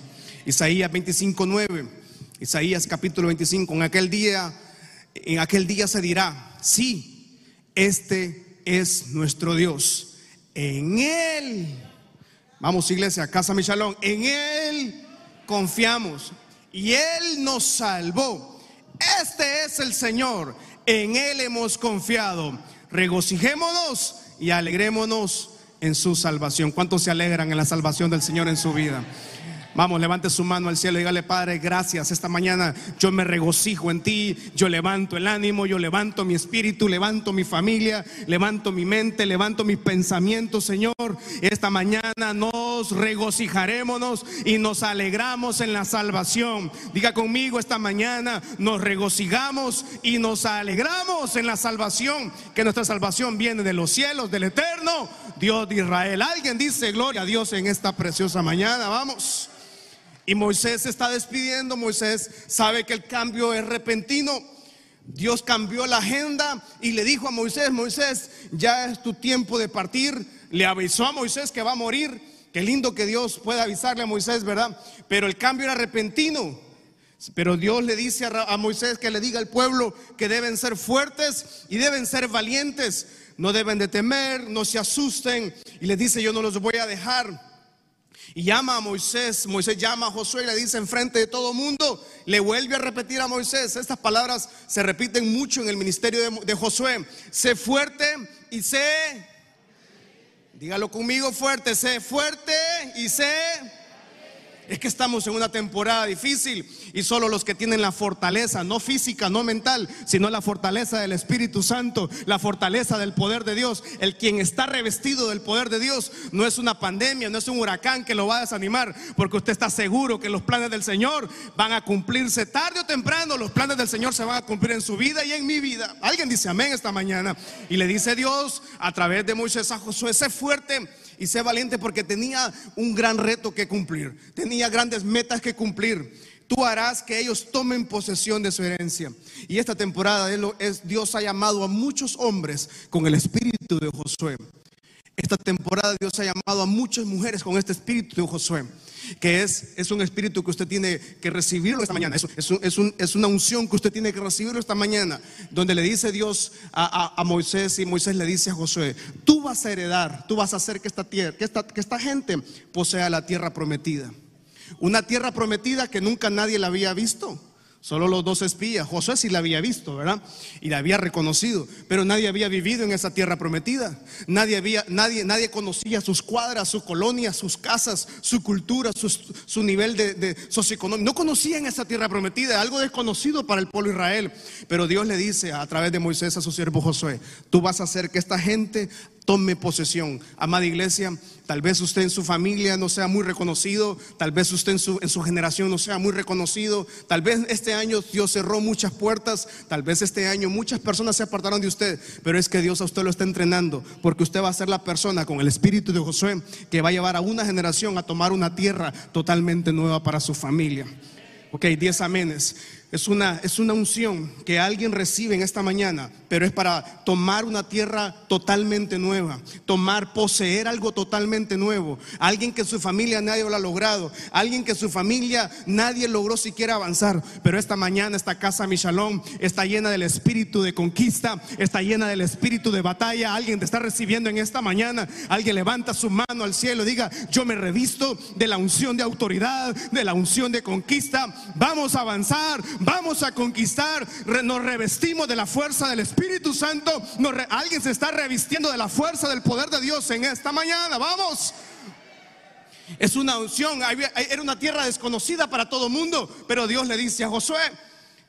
Isaías 0.49 0.91
25, 0.91 1.45
9. 1.45 1.85
Isaías 2.39 2.87
capítulo 2.87 3.27
25. 3.27 3.71
En 3.71 3.83
aquel 3.83 4.09
día, 4.09 4.51
en 5.13 5.37
aquel 5.37 5.67
día 5.67 5.87
se 5.87 6.01
dirá, 6.01 6.57
sí, 6.59 7.37
este 7.75 8.57
es 8.65 9.09
nuestro 9.09 9.53
Dios. 9.53 10.15
En 10.55 10.97
Él, 10.97 11.67
vamos 12.59 12.89
iglesia, 12.89 13.29
casa 13.29 13.53
Michalón, 13.53 13.95
en 14.01 14.23
Él 14.23 15.05
confiamos 15.45 16.31
y 16.73 16.93
Él 16.93 17.43
nos 17.43 17.63
salvó. 17.63 18.59
Este 19.21 19.65
es 19.65 19.79
el 19.79 19.93
Señor, 19.93 20.55
en 20.87 21.15
Él 21.15 21.41
hemos 21.41 21.77
confiado. 21.77 22.57
Regocijémonos 22.89 24.15
y 24.39 24.49
alegrémonos 24.49 25.51
en 25.79 25.93
su 25.93 26.15
salvación. 26.15 26.71
¿Cuántos 26.71 27.03
se 27.03 27.11
alegran 27.11 27.51
en 27.51 27.57
la 27.57 27.65
salvación 27.65 28.09
del 28.09 28.23
Señor 28.23 28.47
en 28.47 28.57
su 28.57 28.73
vida? 28.73 29.05
Vamos, 29.75 30.01
levante 30.01 30.29
su 30.29 30.43
mano 30.43 30.69
al 30.69 30.77
cielo 30.77 30.97
y 30.97 31.01
dígale, 31.01 31.23
Padre, 31.23 31.59
gracias. 31.59 32.11
Esta 32.11 32.27
mañana 32.27 32.73
yo 32.99 33.11
me 33.11 33.23
regocijo 33.23 33.91
en 33.91 34.01
ti, 34.01 34.35
yo 34.55 34.67
levanto 34.67 35.15
el 35.15 35.27
ánimo, 35.27 35.65
yo 35.67 35.77
levanto 35.77 36.25
mi 36.25 36.33
espíritu, 36.33 36.89
levanto 36.89 37.33
mi 37.33 37.43
familia, 37.43 38.03
levanto 38.25 38.71
mi 38.71 38.83
mente, 38.83 39.25
levanto 39.25 39.63
mis 39.63 39.77
pensamientos, 39.77 40.65
Señor. 40.65 40.95
Esta 41.41 41.69
mañana 41.69 42.33
nos 42.33 42.91
regocijaremos 42.91 44.25
y 44.43 44.57
nos 44.57 44.83
alegramos 44.83 45.61
en 45.61 45.73
la 45.73 45.85
salvación. 45.85 46.71
Diga 46.93 47.13
conmigo, 47.13 47.59
esta 47.59 47.77
mañana 47.77 48.41
nos 48.57 48.81
regocijamos 48.81 49.85
y 50.01 50.17
nos 50.17 50.45
alegramos 50.45 51.35
en 51.35 51.45
la 51.45 51.57
salvación, 51.57 52.31
que 52.55 52.63
nuestra 52.63 52.85
salvación 52.85 53.37
viene 53.37 53.63
de 53.63 53.73
los 53.73 53.91
cielos, 53.91 54.31
del 54.31 54.43
eterno 54.43 55.09
Dios 55.39 55.69
de 55.69 55.75
Israel. 55.75 56.21
Alguien 56.21 56.57
dice 56.57 56.91
gloria 56.91 57.21
a 57.21 57.25
Dios 57.25 57.53
en 57.53 57.67
esta 57.67 57.95
preciosa 57.95 58.41
mañana. 58.41 58.89
Vamos. 58.89 59.49
Y 60.29 60.35
Moisés 60.35 60.83
se 60.83 60.91
está 60.91 61.09
despidiendo, 61.09 61.75
Moisés 61.75 62.29
sabe 62.45 62.83
que 62.83 62.93
el 62.93 63.03
cambio 63.03 63.51
es 63.51 63.65
repentino. 63.65 64.39
Dios 65.03 65.41
cambió 65.41 65.87
la 65.87 65.97
agenda 65.97 66.63
y 66.81 66.91
le 66.91 67.03
dijo 67.03 67.27
a 67.27 67.31
Moisés, 67.31 67.71
Moisés, 67.71 68.29
ya 68.51 68.85
es 68.85 69.01
tu 69.01 69.15
tiempo 69.15 69.57
de 69.57 69.69
partir. 69.69 70.23
Le 70.51 70.67
avisó 70.67 71.07
a 71.07 71.13
Moisés 71.13 71.51
que 71.51 71.63
va 71.63 71.71
a 71.71 71.75
morir. 71.75 72.21
Qué 72.53 72.61
lindo 72.61 72.93
que 72.93 73.07
Dios 73.07 73.41
pueda 73.43 73.63
avisarle 73.63 74.03
a 74.03 74.05
Moisés, 74.05 74.43
¿verdad? 74.43 74.79
Pero 75.07 75.25
el 75.25 75.35
cambio 75.35 75.65
era 75.65 75.73
repentino. 75.73 76.59
Pero 77.33 77.57
Dios 77.57 77.83
le 77.83 77.95
dice 77.95 78.29
a 78.31 78.55
Moisés 78.57 78.99
que 78.99 79.09
le 79.09 79.21
diga 79.21 79.39
al 79.39 79.47
pueblo 79.47 79.95
que 80.15 80.29
deben 80.29 80.57
ser 80.57 80.77
fuertes 80.77 81.65
y 81.69 81.79
deben 81.79 82.05
ser 82.05 82.27
valientes. 82.27 83.07
No 83.37 83.51
deben 83.51 83.79
de 83.79 83.87
temer, 83.87 84.47
no 84.47 84.63
se 84.63 84.77
asusten. 84.77 85.55
Y 85.81 85.87
le 85.87 85.97
dice, 85.97 86.21
yo 86.21 86.31
no 86.33 86.43
los 86.43 86.59
voy 86.59 86.77
a 86.77 86.85
dejar. 86.85 87.48
Y 88.35 88.43
llama 88.43 88.77
a 88.77 88.79
Moisés, 88.79 89.47
Moisés 89.47 89.77
llama 89.77 90.07
a 90.07 90.11
Josué 90.11 90.43
y 90.43 90.45
le 90.45 90.55
dice 90.55 90.77
enfrente 90.77 91.19
de 91.19 91.27
todo 91.27 91.53
mundo, 91.53 92.05
le 92.25 92.39
vuelve 92.39 92.75
a 92.75 92.79
repetir 92.79 93.19
a 93.21 93.27
Moisés, 93.27 93.75
estas 93.75 93.97
palabras 93.97 94.49
se 94.67 94.83
repiten 94.83 95.33
mucho 95.33 95.61
en 95.61 95.69
el 95.69 95.77
ministerio 95.77 96.19
de, 96.19 96.45
de 96.45 96.53
Josué, 96.53 97.05
sé 97.31 97.55
fuerte 97.55 98.05
y 98.51 98.61
sé, 98.61 99.27
dígalo 100.53 100.91
conmigo 100.91 101.31
fuerte, 101.31 101.73
sé 101.75 101.99
fuerte 101.99 102.53
y 102.95 103.09
sé 103.09 103.78
es 104.69 104.79
que 104.79 104.87
estamos 104.87 105.25
en 105.27 105.33
una 105.33 105.51
temporada 105.51 106.05
difícil 106.05 106.69
y 106.93 107.03
solo 107.03 107.27
los 107.27 107.43
que 107.43 107.55
tienen 107.55 107.81
la 107.81 107.91
fortaleza, 107.91 108.63
no 108.63 108.79
física, 108.79 109.29
no 109.29 109.43
mental, 109.43 109.89
sino 110.05 110.29
la 110.29 110.41
fortaleza 110.41 110.99
del 110.99 111.11
Espíritu 111.11 111.63
Santo, 111.63 112.09
la 112.25 112.39
fortaleza 112.39 112.97
del 112.99 113.13
poder 113.13 113.43
de 113.43 113.55
Dios, 113.55 113.83
el 113.99 114.15
quien 114.15 114.39
está 114.39 114.67
revestido 114.67 115.29
del 115.29 115.41
poder 115.41 115.69
de 115.69 115.79
Dios, 115.79 116.11
no 116.31 116.45
es 116.45 116.59
una 116.59 116.79
pandemia, 116.79 117.29
no 117.29 117.39
es 117.39 117.47
un 117.47 117.59
huracán 117.59 118.05
que 118.05 118.15
lo 118.15 118.27
va 118.27 118.37
a 118.37 118.41
desanimar, 118.41 118.95
porque 119.15 119.37
usted 119.37 119.51
está 119.51 119.71
seguro 119.71 120.19
que 120.19 120.29
los 120.29 120.43
planes 120.43 120.69
del 120.69 120.83
Señor 120.83 121.27
van 121.57 121.73
a 121.73 121.83
cumplirse 121.83 122.45
tarde 122.45 122.81
o 122.81 122.85
temprano, 122.85 123.37
los 123.37 123.51
planes 123.51 123.75
del 123.77 123.87
Señor 123.87 124.13
se 124.13 124.23
van 124.23 124.37
a 124.37 124.45
cumplir 124.45 124.73
en 124.73 124.81
su 124.81 124.97
vida 124.97 125.25
y 125.25 125.33
en 125.33 125.47
mi 125.47 125.59
vida. 125.59 125.95
Alguien 126.01 126.29
dice 126.29 126.47
amén 126.47 126.73
esta 126.73 126.91
mañana 126.91 127.35
y 127.69 127.77
le 127.77 127.87
dice 127.87 128.15
Dios 128.15 128.61
a 128.77 128.91
través 128.91 129.25
de 129.25 129.33
Moisés 129.33 129.71
a 129.71 129.79
Josué, 129.79 130.13
sé 130.13 130.29
fuerte 130.29 130.87
y 131.19 131.27
sé 131.27 131.41
valiente 131.41 131.77
porque 131.77 132.03
tenía 132.03 132.51
un 132.75 132.95
gran 132.95 133.17
reto 133.17 133.53
que 133.53 133.67
cumplir, 133.67 134.17
tenía 134.33 134.69
grandes 134.69 135.03
metas 135.03 135.41
que 135.41 135.53
cumplir. 135.53 136.29
Tú 136.47 136.65
harás 136.65 137.03
que 137.03 137.19
ellos 137.19 137.51
tomen 137.51 137.85
posesión 137.85 138.41
de 138.41 138.51
su 138.51 138.63
herencia. 138.63 139.13
Y 139.47 139.59
esta 139.59 139.75
temporada 139.75 140.27
Dios 140.83 141.13
ha 141.13 141.21
llamado 141.21 141.63
a 141.63 141.67
muchos 141.67 142.15
hombres 142.17 142.67
con 142.89 143.05
el 143.05 143.13
espíritu 143.13 143.79
de 143.79 143.89
Josué. 143.89 144.35
Esta 145.21 145.37
temporada 145.37 145.95
Dios 145.99 146.17
ha 146.19 146.23
llamado 146.23 146.61
a 146.61 146.65
muchas 146.65 147.05
mujeres 147.05 147.43
con 147.43 147.57
este 147.57 147.73
espíritu 147.73 148.15
de 148.15 148.27
Josué 148.27 148.65
que 149.19 149.43
es, 149.43 149.73
es 149.75 149.91
un 149.91 150.01
espíritu 150.01 150.43
que 150.43 150.51
usted 150.51 150.67
tiene 150.67 150.99
que 150.99 151.29
recibirlo 151.29 151.81
esta 151.81 151.93
mañana. 151.93 152.15
Es, 152.15 152.25
es, 152.97 153.15
una 153.15 153.27
unción 153.27 153.67
que 153.67 153.75
usted 153.75 153.91
tiene 153.91 154.13
que 154.13 154.19
recibirlo 154.19 154.59
esta 154.59 154.75
mañana, 154.75 155.19
donde 155.49 155.73
le 155.73 155.81
dice 155.81 156.11
Dios 156.11 156.51
a, 156.71 157.23
Moisés 157.25 157.79
y 157.79 157.85
Moisés 157.85 158.15
le 158.15 158.25
dice 158.25 158.51
a 158.51 158.53
Josué, 158.53 158.95
tú 159.23 159.41
vas 159.41 159.65
a 159.65 159.71
heredar, 159.71 160.27
tú 160.27 160.35
vas 160.35 160.53
a 160.53 160.57
hacer 160.57 160.79
que 160.81 160.87
esta, 160.87 161.03
tierra, 161.03 161.35
que 161.35 161.45
esta, 161.45 161.65
que 161.65 161.79
esta 161.79 161.99
gente 161.99 162.37
posea 162.71 163.09
la 163.09 163.25
tierra 163.25 163.53
prometida. 163.53 164.11
Una 164.79 165.01
tierra 165.01 165.31
prometida 165.31 165.87
que 165.87 166.01
nunca 166.01 166.29
nadie 166.29 166.59
la 166.59 166.67
había 166.67 166.93
visto. 166.93 167.41
Solo 167.81 168.09
los 168.09 168.25
dos 168.25 168.41
espías. 168.41 168.85
Josué 168.85 169.15
sí 169.15 169.29
la 169.29 169.39
había 169.39 169.61
visto, 169.61 169.95
¿verdad? 169.95 170.21
Y 170.59 170.67
la 170.67 170.79
había 170.79 170.97
reconocido, 170.97 171.65
pero 171.87 172.03
nadie 172.03 172.27
había 172.27 172.49
vivido 172.49 172.83
en 172.83 172.91
esa 172.91 173.13
tierra 173.13 173.37
prometida. 173.37 173.97
Nadie 174.27 174.57
había, 174.57 174.83
nadie, 174.89 175.23
nadie 175.23 175.49
conocía 175.49 176.01
sus 176.01 176.21
cuadras, 176.21 176.67
sus 176.67 176.83
colonias, 176.83 177.37
sus 177.37 177.55
casas, 177.55 178.07
su 178.19 178.43
cultura, 178.43 178.91
su, 178.93 179.63
nivel 179.63 179.95
de, 179.95 180.13
de, 180.13 180.35
socioeconómico. 180.49 181.05
No 181.05 181.15
conocían 181.15 181.65
esa 181.65 181.85
tierra 181.85 182.09
prometida, 182.09 182.59
algo 182.59 182.79
desconocido 182.79 183.47
para 183.47 183.61
el 183.61 183.67
pueblo 183.67 183.91
Israel. 183.91 184.33
Pero 184.67 184.85
Dios 184.85 185.07
le 185.07 185.15
dice 185.15 185.53
a 185.53 185.65
través 185.65 185.93
de 185.93 185.99
Moisés 185.99 186.35
a 186.35 186.41
su 186.41 186.51
siervo 186.51 186.81
Josué: 186.81 187.21
Tú 187.49 187.61
vas 187.61 187.79
a 187.79 187.85
hacer 187.85 188.09
que 188.09 188.19
esta 188.19 188.37
gente 188.37 188.89
tome 189.29 189.55
posesión. 189.55 190.19
Amada 190.37 190.65
iglesia, 190.65 191.15
tal 191.45 191.61
vez 191.61 191.79
usted 191.81 192.01
en 192.01 192.09
su 192.09 192.23
familia 192.23 192.77
no 192.77 192.89
sea 192.89 193.07
muy 193.07 193.21
reconocido, 193.21 193.95
tal 194.17 194.31
vez 194.31 194.51
usted 194.51 194.71
en 194.71 194.79
su, 194.79 194.97
en 195.03 195.07
su 195.07 195.21
generación 195.21 195.69
no 195.69 195.77
sea 195.77 195.99
muy 195.99 196.13
reconocido, 196.13 196.87
tal 197.07 197.21
vez 197.21 197.41
este 197.47 197.75
año 197.75 198.01
Dios 198.11 198.31
cerró 198.31 198.59
muchas 198.59 198.91
puertas, 198.91 199.47
tal 199.67 199.83
vez 199.83 200.01
este 200.01 200.27
año 200.27 200.49
muchas 200.49 200.79
personas 200.79 201.15
se 201.15 201.21
apartaron 201.21 201.61
de 201.61 201.67
usted, 201.67 201.99
pero 202.23 202.39
es 202.39 202.49
que 202.49 202.63
Dios 202.63 202.81
a 202.81 202.85
usted 202.85 203.03
lo 203.03 203.11
está 203.11 203.23
entrenando, 203.23 203.83
porque 204.01 204.23
usted 204.23 204.41
va 204.41 204.49
a 204.49 204.53
ser 204.53 204.67
la 204.67 204.83
persona 204.83 205.27
con 205.27 205.39
el 205.39 205.47
espíritu 205.47 205.93
de 205.93 205.99
Josué 205.99 206.41
que 206.71 206.81
va 206.81 206.89
a 206.89 206.91
llevar 206.91 207.15
a 207.15 207.21
una 207.21 207.45
generación 207.45 207.99
a 207.99 208.03
tomar 208.03 208.31
una 208.31 208.55
tierra 208.55 208.91
totalmente 209.11 209.71
nueva 209.71 210.01
para 210.01 210.19
su 210.19 210.33
familia. 210.33 210.87
Ok, 211.51 211.65
diez 211.79 212.01
amenes. 212.01 212.55
Es 212.91 213.07
una, 213.07 213.39
es 213.43 213.59
una 213.59 213.73
unción 213.73 214.31
que 214.45 214.59
alguien 214.59 214.91
recibe 214.91 215.35
en 215.35 215.43
esta 215.43 215.61
mañana, 215.61 216.09
pero 216.27 216.43
es 216.43 216.51
para 216.51 217.03
tomar 217.03 217.45
una 217.45 217.69
tierra 217.69 218.15
totalmente 218.27 218.97
nueva, 218.97 219.39
tomar, 219.65 220.11
poseer 220.11 220.67
algo 220.67 220.91
totalmente 220.91 221.55
nuevo. 221.55 221.99
Alguien 222.17 222.51
que 222.51 222.65
su 222.65 222.79
familia 222.79 223.21
nadie 223.21 223.43
lo 223.43 223.55
ha 223.55 223.59
logrado, 223.59 224.11
alguien 224.31 224.63
que 224.63 224.73
su 224.73 224.89
familia 224.89 225.51
nadie 225.67 226.07
logró 226.07 226.35
siquiera 226.35 226.75
avanzar, 226.75 227.21
pero 227.43 227.59
esta 227.59 227.75
mañana 227.75 228.17
esta 228.17 228.39
casa 228.39 228.65
Michalón 228.65 229.21
está 229.39 229.65
llena 229.65 229.91
del 229.91 230.01
espíritu 230.01 230.63
de 230.63 230.73
conquista, 230.73 231.39
está 231.59 231.83
llena 231.83 232.07
del 232.07 232.21
espíritu 232.21 232.71
de 232.71 232.81
batalla. 232.81 233.35
Alguien 233.35 233.59
te 233.59 233.65
está 233.65 233.77
recibiendo 233.77 234.31
en 234.31 234.39
esta 234.39 234.61
mañana, 234.63 235.07
alguien 235.29 235.55
levanta 235.55 235.93
su 235.93 236.09
mano 236.09 236.43
al 236.43 236.55
cielo 236.55 236.83
diga, 236.83 237.11
yo 237.29 237.45
me 237.45 237.55
revisto 237.55 238.17
de 238.35 238.47
la 238.47 238.57
unción 238.57 238.97
de 238.97 239.03
autoridad, 239.03 239.75
de 239.91 240.03
la 240.03 240.13
unción 240.13 240.51
de 240.51 240.63
conquista, 240.63 241.33
vamos 241.55 241.95
a 241.95 242.01
avanzar 242.01 242.63
vamos 242.79 243.23
a 243.23 243.31
conquistar, 243.31 244.07
nos 244.43 244.63
revestimos 244.63 245.27
de 245.27 245.35
la 245.35 245.45
fuerza 245.45 245.89
del 245.89 245.99
Espíritu 245.99 246.53
Santo, 246.53 247.01
alguien 247.49 247.81
se 247.81 247.91
está 247.91 248.11
revistiendo 248.11 248.71
de 248.71 248.77
la 248.77 248.89
fuerza 248.89 249.29
del 249.29 249.41
poder 249.41 249.69
de 249.69 249.81
Dios 249.81 250.09
en 250.11 250.25
esta 250.25 250.51
mañana, 250.51 250.97
vamos. 250.97 251.53
Es 252.97 253.15
una 253.15 253.37
unción, 253.37 253.81
era 253.83 254.41
una 254.41 254.57
tierra 254.57 254.85
desconocida 254.85 255.47
para 255.47 255.69
todo 255.69 255.89
mundo, 255.89 256.27
pero 256.47 256.65
Dios 256.65 256.87
le 256.87 256.97
dice 256.97 257.23
a 257.23 257.29
Josué, 257.29 257.61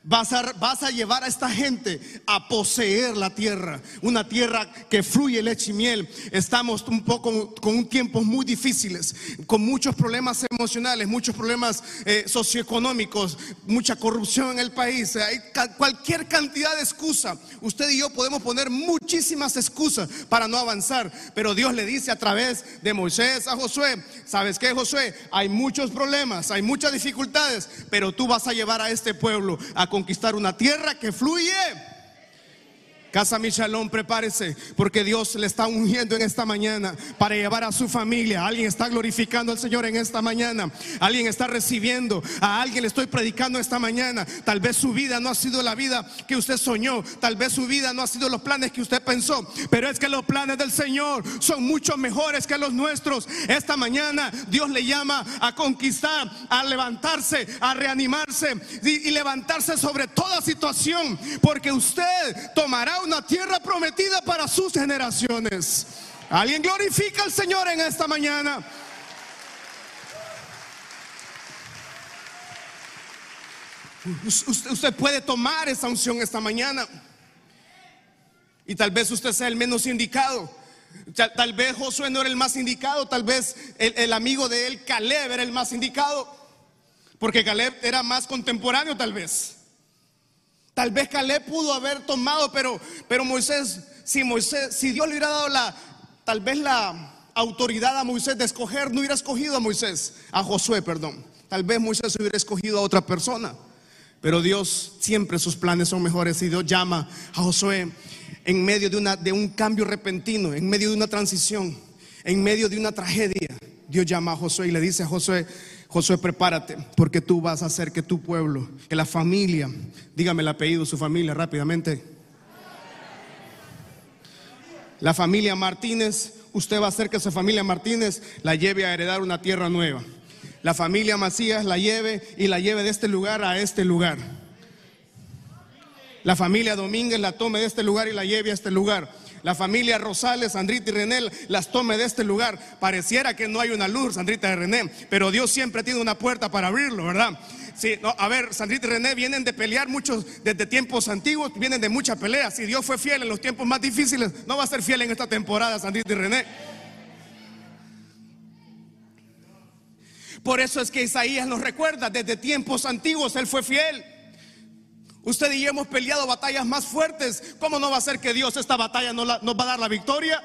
Vas 0.03 0.33
a, 0.33 0.89
llevar 0.89 1.23
a 1.23 1.27
esta 1.27 1.47
gente 1.47 2.01
a 2.25 2.47
poseer 2.47 3.15
la 3.15 3.35
tierra, 3.35 3.79
una 4.01 4.27
tierra 4.27 4.67
que 4.89 5.03
fluye 5.03 5.43
leche 5.43 5.69
y 5.69 5.73
miel. 5.75 6.09
Estamos 6.31 6.81
un 6.87 7.03
poco 7.03 7.53
con 7.53 7.87
tiempos 7.87 8.23
muy 8.23 8.43
difíciles, 8.43 9.13
con 9.45 9.61
muchos 9.61 9.93
problemas 9.93 10.43
emocionales, 10.49 11.07
muchos 11.07 11.35
problemas 11.35 11.83
eh, 12.05 12.23
socioeconómicos, 12.25 13.37
mucha 13.67 13.95
corrupción 13.95 14.53
en 14.53 14.59
el 14.59 14.71
país. 14.71 15.15
Hay 15.17 15.39
cualquier 15.77 16.27
cantidad 16.27 16.75
de 16.75 16.81
excusas. 16.81 17.37
Usted 17.61 17.87
y 17.91 17.99
yo 17.99 18.09
podemos 18.09 18.41
poner 18.41 18.71
muchísimas 18.71 19.55
excusas 19.55 20.09
para 20.27 20.47
no 20.47 20.57
avanzar, 20.57 21.11
pero 21.35 21.53
Dios 21.53 21.75
le 21.75 21.85
dice 21.85 22.09
a 22.09 22.17
través 22.17 22.81
de 22.81 22.93
Moisés 22.95 23.47
a 23.47 23.55
Josué, 23.55 24.03
¿sabes 24.25 24.57
qué, 24.57 24.73
Josué? 24.73 25.13
Hay 25.31 25.47
muchos 25.47 25.91
problemas, 25.91 26.49
hay 26.49 26.63
muchas 26.63 26.91
dificultades, 26.91 27.69
pero 27.91 28.11
tú 28.11 28.25
vas 28.25 28.47
a 28.47 28.53
llevar 28.53 28.81
a 28.81 28.89
este 28.89 29.13
pueblo 29.13 29.59
a 29.75 29.90
conquistar 29.91 30.33
una 30.33 30.57
tierra 30.57 30.95
que 30.95 31.11
fluye 31.11 31.51
Casa 33.11 33.37
Michalón, 33.37 33.89
prepárese, 33.89 34.55
porque 34.77 35.03
Dios 35.03 35.35
le 35.35 35.45
está 35.45 35.67
ungiendo 35.67 36.15
en 36.15 36.21
esta 36.21 36.45
mañana 36.45 36.95
para 37.17 37.35
llevar 37.35 37.65
a 37.65 37.71
su 37.73 37.89
familia. 37.89 38.45
Alguien 38.45 38.67
está 38.67 38.87
glorificando 38.87 39.51
al 39.51 39.59
Señor 39.59 39.85
en 39.85 39.97
esta 39.97 40.21
mañana. 40.21 40.71
Alguien 40.99 41.27
está 41.27 41.47
recibiendo. 41.47 42.23
A 42.39 42.61
alguien 42.61 42.83
le 42.83 42.87
estoy 42.87 43.07
predicando 43.07 43.59
esta 43.59 43.79
mañana. 43.79 44.25
Tal 44.45 44.61
vez 44.61 44.77
su 44.77 44.93
vida 44.93 45.19
no 45.19 45.29
ha 45.29 45.35
sido 45.35 45.61
la 45.61 45.75
vida 45.75 46.09
que 46.25 46.37
usted 46.37 46.55
soñó. 46.55 47.03
Tal 47.19 47.35
vez 47.35 47.51
su 47.51 47.67
vida 47.67 47.91
no 47.91 48.01
ha 48.01 48.07
sido 48.07 48.29
los 48.29 48.41
planes 48.41 48.71
que 48.71 48.81
usted 48.81 49.01
pensó. 49.03 49.45
Pero 49.69 49.89
es 49.89 49.99
que 49.99 50.07
los 50.07 50.23
planes 50.23 50.57
del 50.57 50.71
Señor 50.71 51.23
son 51.41 51.63
mucho 51.63 51.97
mejores 51.97 52.47
que 52.47 52.57
los 52.57 52.71
nuestros. 52.71 53.27
Esta 53.49 53.75
mañana 53.75 54.31
Dios 54.47 54.69
le 54.69 54.85
llama 54.85 55.25
a 55.41 55.53
conquistar, 55.53 56.31
a 56.49 56.63
levantarse, 56.63 57.45
a 57.59 57.73
reanimarse 57.73 58.55
y, 58.83 59.09
y 59.09 59.11
levantarse 59.11 59.77
sobre 59.77 60.07
toda 60.07 60.41
situación. 60.41 61.19
Porque 61.41 61.73
usted 61.73 62.53
tomará 62.55 63.00
una 63.03 63.25
tierra 63.25 63.59
prometida 63.59 64.21
para 64.21 64.47
sus 64.47 64.73
generaciones. 64.73 65.87
Alguien 66.29 66.61
glorifica 66.61 67.23
al 67.23 67.31
Señor 67.31 67.67
en 67.67 67.81
esta 67.81 68.07
mañana. 68.07 68.65
Usted, 74.25 74.93
puede 74.95 75.21
tomar 75.21 75.69
esa 75.69 75.87
unción 75.87 76.21
esta 76.21 76.39
mañana. 76.39 76.87
Y 78.65 78.75
tal 78.75 78.91
vez 78.91 79.11
usted 79.11 79.31
sea 79.31 79.47
el 79.47 79.55
menos 79.55 79.85
indicado. 79.85 80.49
Tal, 81.35 81.53
vez 81.53 81.75
Josué 81.75 82.09
no 82.09 82.21
era 82.21 82.29
el 82.29 82.35
más 82.35 82.55
indicado. 82.55 83.07
Tal 83.07 83.23
vez 83.23 83.55
el, 83.77 83.93
el 83.97 84.13
amigo 84.13 84.49
de 84.49 84.67
él, 84.67 84.83
Caleb, 84.85 85.31
era 85.31 85.43
el 85.43 85.51
más 85.51 85.71
indicado. 85.71 86.33
Porque 87.19 87.43
Caleb 87.43 87.77
era 87.83 88.01
más 88.01 88.25
contemporáneo 88.25 88.97
tal 88.97 89.13
vez. 89.13 89.60
Tal 90.73 90.91
vez 90.91 91.09
Caleb 91.09 91.45
pudo 91.45 91.73
haber 91.73 92.05
tomado, 92.05 92.51
pero, 92.51 92.79
pero 93.07 93.25
Moisés, 93.25 93.81
si 94.03 94.23
Moisés, 94.23 94.75
si 94.75 94.91
Dios 94.91 95.05
le 95.07 95.13
hubiera 95.13 95.29
dado 95.29 95.49
la, 95.49 95.75
tal 96.23 96.39
vez 96.39 96.57
la 96.57 97.13
autoridad 97.33 97.97
a 97.97 98.03
Moisés 98.03 98.37
de 98.37 98.45
escoger, 98.45 98.91
no 98.91 98.99
hubiera 98.99 99.15
escogido 99.15 99.55
a 99.57 99.59
Moisés, 99.59 100.15
a 100.31 100.43
Josué, 100.43 100.81
perdón. 100.81 101.25
Tal 101.49 101.63
vez 101.63 101.79
Moisés 101.79 102.15
hubiera 102.17 102.37
escogido 102.37 102.79
a 102.79 102.81
otra 102.81 103.05
persona. 103.05 103.53
Pero 104.21 104.41
Dios 104.41 104.93
siempre 104.99 105.39
sus 105.39 105.55
planes 105.55 105.89
son 105.89 106.03
mejores 106.03 106.41
y 106.43 106.49
Dios 106.49 106.65
llama 106.65 107.09
a 107.33 107.41
Josué 107.41 107.91
en 108.45 108.63
medio 108.63 108.89
de, 108.89 108.97
una, 108.97 109.15
de 109.15 109.31
un 109.31 109.49
cambio 109.49 109.83
repentino, 109.83 110.53
en 110.53 110.69
medio 110.69 110.89
de 110.89 110.95
una 110.95 111.07
transición, 111.07 111.77
en 112.23 112.43
medio 112.43 112.69
de 112.69 112.77
una 112.77 112.91
tragedia. 112.91 113.49
Dios 113.87 114.05
llama 114.05 114.33
a 114.33 114.37
Josué 114.37 114.67
y 114.67 114.71
le 114.71 114.79
dice 114.79 115.03
a 115.03 115.07
Josué, 115.07 115.45
Josué, 115.91 116.17
prepárate, 116.17 116.77
porque 116.95 117.19
tú 117.19 117.41
vas 117.41 117.61
a 117.61 117.65
hacer 117.65 117.91
que 117.91 118.01
tu 118.01 118.21
pueblo, 118.21 118.69
que 118.87 118.95
la 118.95 119.05
familia, 119.05 119.69
dígame 120.15 120.41
el 120.41 120.47
apellido, 120.47 120.85
su 120.85 120.97
familia 120.97 121.33
rápidamente. 121.33 122.01
La 125.01 125.13
familia 125.13 125.53
Martínez, 125.53 126.35
usted 126.53 126.79
va 126.79 126.85
a 126.85 126.89
hacer 126.89 127.09
que 127.09 127.19
su 127.19 127.29
familia 127.29 127.65
Martínez 127.65 128.21
la 128.41 128.55
lleve 128.55 128.85
a 128.85 128.93
heredar 128.93 129.21
una 129.21 129.41
tierra 129.41 129.67
nueva. 129.67 130.01
La 130.63 130.73
familia 130.73 131.17
Macías 131.17 131.65
la 131.65 131.77
lleve 131.77 132.21
y 132.37 132.47
la 132.47 132.59
lleve 132.59 132.83
de 132.83 132.89
este 132.89 133.09
lugar 133.09 133.43
a 133.43 133.59
este 133.59 133.83
lugar. 133.83 134.17
La 136.23 136.37
familia 136.37 136.77
Domínguez 136.77 137.19
la 137.19 137.33
tome 137.33 137.59
de 137.59 137.65
este 137.65 137.83
lugar 137.83 138.07
y 138.07 138.13
la 138.13 138.23
lleve 138.23 138.51
a 138.51 138.53
este 138.53 138.71
lugar 138.71 139.11
la 139.43 139.55
familia 139.55 139.97
Rosales, 139.97 140.53
Sandrita 140.53 140.91
y 140.91 140.93
René 140.93 141.21
las 141.47 141.71
tome 141.71 141.97
de 141.97 142.05
este 142.05 142.23
lugar. 142.23 142.59
Pareciera 142.79 143.35
que 143.35 143.47
no 143.47 143.59
hay 143.59 143.71
una 143.71 143.87
luz, 143.87 144.15
Sandrita 144.15 144.51
y 144.51 144.55
René, 144.55 144.91
pero 145.09 145.31
Dios 145.31 145.51
siempre 145.51 145.83
tiene 145.83 145.99
una 145.99 146.17
puerta 146.17 146.49
para 146.49 146.67
abrirlo, 146.67 147.05
¿verdad? 147.05 147.39
Sí, 147.75 147.95
a 148.17 148.27
ver, 148.27 148.53
Sandrita 148.53 148.87
y 148.87 148.89
René 148.91 149.15
vienen 149.15 149.43
de 149.43 149.53
pelear 149.53 149.87
muchos 149.87 150.43
desde 150.43 150.65
tiempos 150.65 151.07
antiguos, 151.07 151.51
vienen 151.55 151.81
de 151.81 151.89
muchas 151.89 152.17
peleas. 152.17 152.55
Si 152.55 152.65
Dios 152.65 152.85
fue 152.85 152.97
fiel 152.97 153.23
en 153.23 153.29
los 153.29 153.41
tiempos 153.41 153.65
más 153.65 153.81
difíciles, 153.81 154.31
no 154.45 154.57
va 154.57 154.63
a 154.63 154.67
ser 154.67 154.83
fiel 154.83 155.01
en 155.01 155.11
esta 155.11 155.27
temporada, 155.27 155.79
Sandrita 155.79 156.11
y 156.11 156.15
René. 156.15 156.45
Por 160.43 160.59
eso 160.59 160.81
es 160.81 160.89
que 160.89 161.03
Isaías 161.03 161.47
nos 161.47 161.61
recuerda, 161.61 162.09
desde 162.09 162.35
tiempos 162.35 162.85
antiguos 162.85 163.35
Él 163.35 163.47
fue 163.47 163.63
fiel. 163.63 164.03
Usted 165.23 165.51
y 165.51 165.61
yo 165.61 165.69
hemos 165.69 165.87
peleado 165.87 166.25
batallas 166.25 166.65
más 166.65 166.85
fuertes. 166.85 167.55
¿Cómo 167.59 167.77
no 167.79 167.91
va 167.91 167.97
a 167.97 168.01
ser 168.01 168.19
que 168.19 168.33
Dios 168.33 168.57
esta 168.57 168.75
batalla 168.75 169.13
nos, 169.13 169.27
va 169.27 169.63
a 169.63 169.67
dar 169.67 169.79
la 169.79 169.87
victoria? 169.87 170.41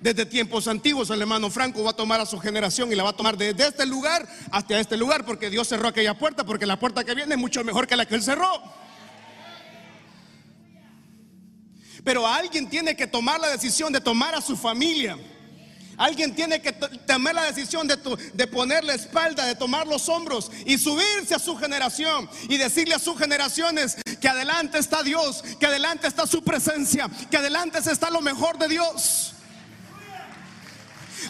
desde 0.00 0.24
tiempos 0.24 0.66
antiguos 0.66 1.10
el 1.10 1.20
hermano 1.20 1.50
Franco 1.50 1.84
va 1.84 1.90
a 1.90 1.92
tomar 1.92 2.22
a 2.22 2.24
su 2.24 2.38
generación 2.38 2.90
y 2.90 2.94
la 2.94 3.02
va 3.02 3.10
a 3.10 3.16
tomar 3.16 3.36
desde 3.36 3.68
este 3.68 3.84
lugar 3.84 4.26
hasta 4.50 4.80
este 4.80 4.96
lugar 4.96 5.26
porque 5.26 5.50
Dios 5.50 5.68
cerró 5.68 5.88
aquella 5.88 6.16
puerta 6.16 6.42
porque 6.42 6.64
la 6.64 6.78
puerta 6.78 7.04
que 7.04 7.14
viene 7.14 7.34
es 7.34 7.38
mucho 7.38 7.62
mejor 7.64 7.86
que 7.86 7.96
la 7.96 8.06
que 8.06 8.14
él 8.14 8.22
cerró. 8.22 8.62
Pero 12.02 12.26
alguien 12.26 12.70
tiene 12.70 12.96
que 12.96 13.06
tomar 13.06 13.40
la 13.40 13.48
decisión 13.48 13.92
de 13.92 14.00
tomar 14.00 14.34
a 14.34 14.40
su 14.40 14.56
familia. 14.56 15.18
Alguien 16.00 16.34
tiene 16.34 16.62
que 16.62 16.72
tomar 16.72 17.34
la 17.34 17.44
decisión 17.44 17.86
de, 17.86 17.98
de 18.32 18.46
poner 18.46 18.84
la 18.84 18.94
espalda, 18.94 19.44
de 19.44 19.54
tomar 19.54 19.86
los 19.86 20.08
hombros 20.08 20.50
y 20.64 20.78
subirse 20.78 21.34
a 21.34 21.38
su 21.38 21.58
generación 21.58 22.26
y 22.48 22.56
decirle 22.56 22.94
a 22.94 22.98
sus 22.98 23.18
generaciones 23.18 23.98
que 24.18 24.26
adelante 24.26 24.78
está 24.78 25.02
Dios, 25.02 25.44
que 25.60 25.66
adelante 25.66 26.06
está 26.06 26.26
su 26.26 26.42
presencia, 26.42 27.10
que 27.30 27.36
adelante 27.36 27.80
está 27.80 28.08
lo 28.08 28.22
mejor 28.22 28.56
de 28.56 28.68
Dios. 28.68 29.34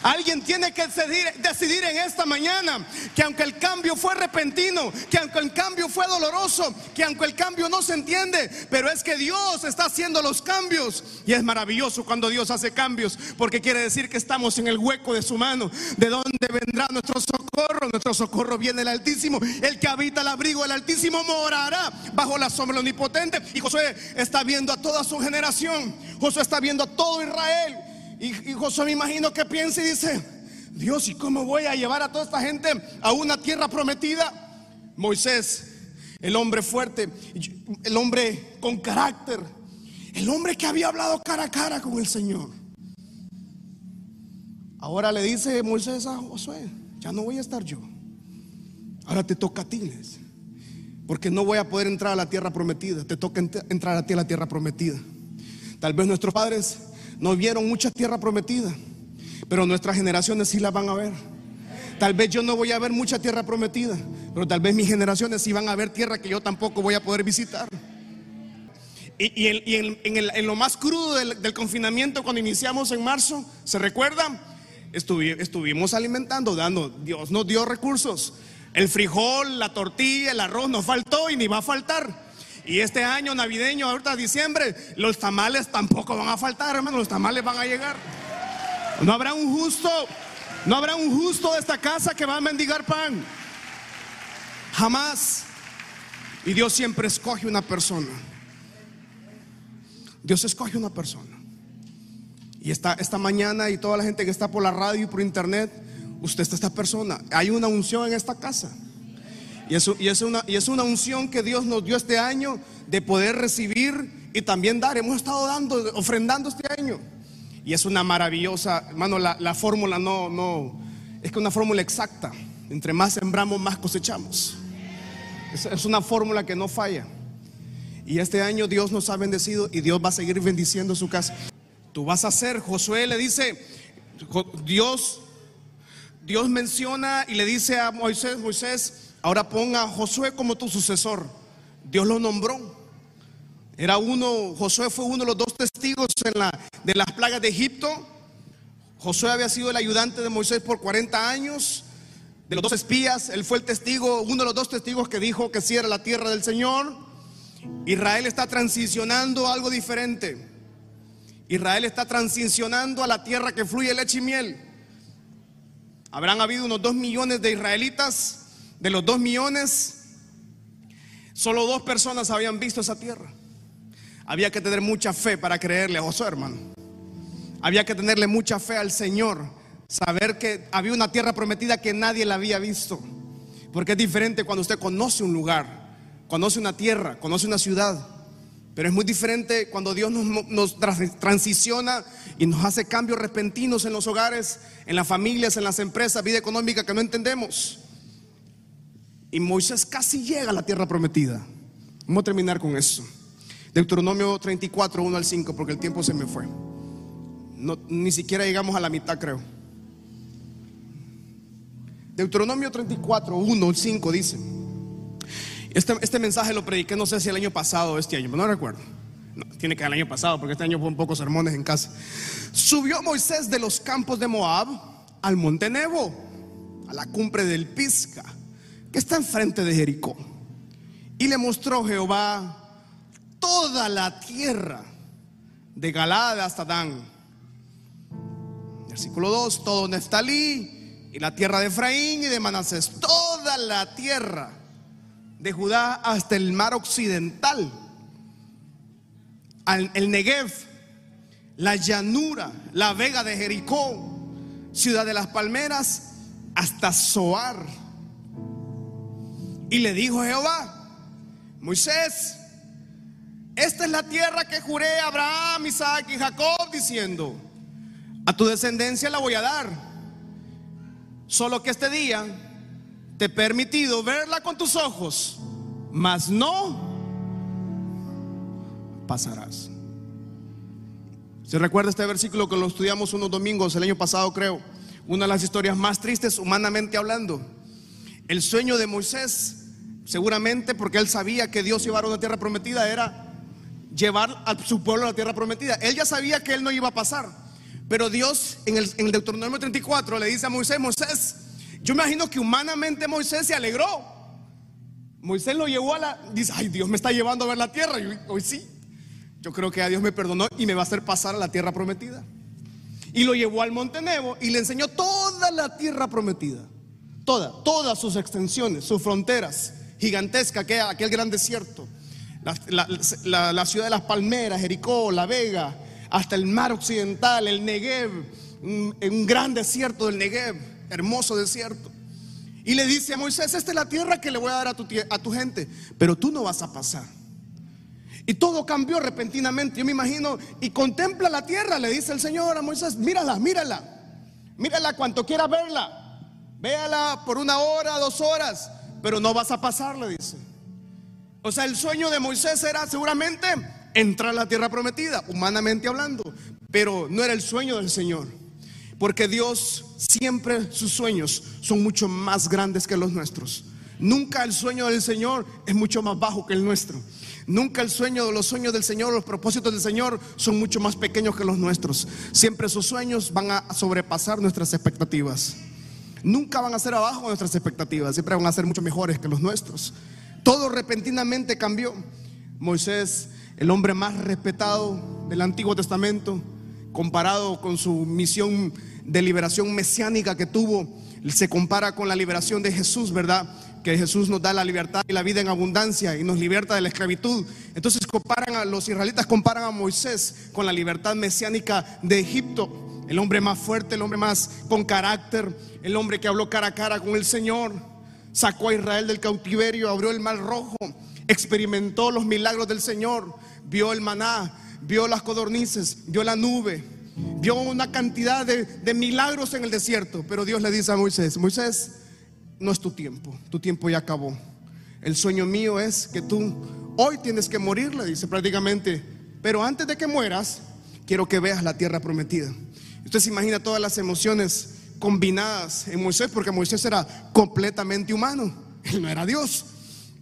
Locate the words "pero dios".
297.87-298.57, 420.25-420.61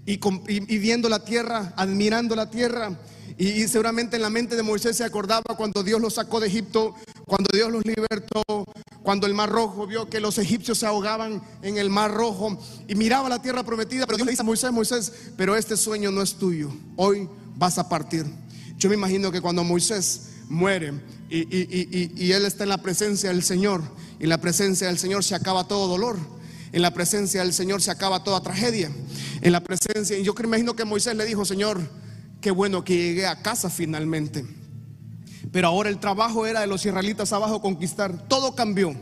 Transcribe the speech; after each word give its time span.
Y, 0.05 0.13
y, 0.13 0.19
y 0.47 0.77
viendo 0.79 1.07
la 1.07 1.23
tierra, 1.23 1.73
admirando 1.75 2.35
la 2.35 2.49
tierra, 2.49 2.97
y, 3.39 3.69
seguramente 3.69 4.17
en 4.17 4.21
la 4.21 4.29
mente 4.29 4.57
de 4.57 4.63
Moisés 4.63 4.97
se 4.97 5.05
acordaba 5.05 5.55
cuando 5.55 5.81
Dios 5.81 6.01
los 6.01 6.15
sacó 6.15 6.41
de 6.41 6.47
Egipto, 6.47 6.93
cuando 7.25 7.47
Dios 7.53 7.71
los 7.71 7.85
libertó, 7.85 8.43
cuando 9.01 9.27
el 9.27 9.33
mar 9.33 9.49
rojo 9.49 9.87
vio 9.87 10.09
que 10.09 10.19
los 10.19 10.37
egipcios 10.37 10.79
se 10.79 10.85
ahogaban 10.85 11.41
en 11.61 11.77
el 11.77 11.89
mar 11.89 12.13
rojo 12.13 12.59
y 12.85 12.95
miraba 12.95 13.29
la 13.29 13.41
tierra 13.41 13.63
prometida, 13.63 14.05
pero 14.05 14.17
Dios 14.17 14.25
le 14.25 14.31
dice 14.31 14.41
a 14.41 14.45
Moisés, 14.45 14.71
Moisés, 14.73 15.13
pero 15.37 15.55
este 15.55 15.77
sueño 15.77 16.11
no 16.11 16.21
es 16.21 16.33
tuyo, 16.33 16.69
hoy 16.97 17.29
vas 17.55 17.77
a 17.77 17.87
partir. 17.87 18.25
Yo 18.77 18.89
me 18.89 18.95
imagino 18.95 19.31
que 19.31 19.39
cuando 19.39 19.63
Moisés 19.63 20.31
muere 20.49 20.93
y, 21.29 21.37
y, 21.37 22.11
y 22.15 22.31
él 22.33 22.45
está 22.45 22.63
en 22.63 22.69
la 22.69 22.81
presencia 22.81 23.29
del 23.29 23.43
Señor, 23.43 23.83
y 24.19 24.23
en 24.23 24.29
la 24.29 24.41
presencia 24.41 24.87
del 24.87 24.97
Señor 24.97 25.23
se 25.23 25.35
acaba 25.35 25.67
todo 25.67 25.87
dolor. 25.87 26.17
En 26.71 26.81
la 26.81 26.93
presencia 26.93 27.41
del 27.41 27.53
Señor 27.53 27.81
se 27.81 27.89
acaba 27.89 28.23
toda 28.23 28.41
tragedia. 28.41 28.91
En 29.41 29.51
la 29.51 29.61
presencia, 29.61 30.17
y 30.17 30.23
yo 30.23 30.35
imagino 30.43 30.75
que 30.75 30.85
Moisés 30.85 31.15
le 31.15 31.25
dijo, 31.25 31.43
Señor, 31.45 31.79
Qué 32.41 32.51
bueno 32.51 32.85
que 32.85 32.95
llegué 32.95 33.27
a 33.27 33.41
casa 33.41 33.69
finalmente. 33.69 34.45
Pero 35.51 35.67
ahora 35.67 35.89
el 35.89 35.99
trabajo 35.99 36.45
era 36.45 36.61
de 36.61 36.67
los 36.67 36.85
israelitas 36.85 37.33
abajo 37.33 37.61
conquistar. 37.61 38.27
Todo 38.27 38.55
cambió. 38.55 38.95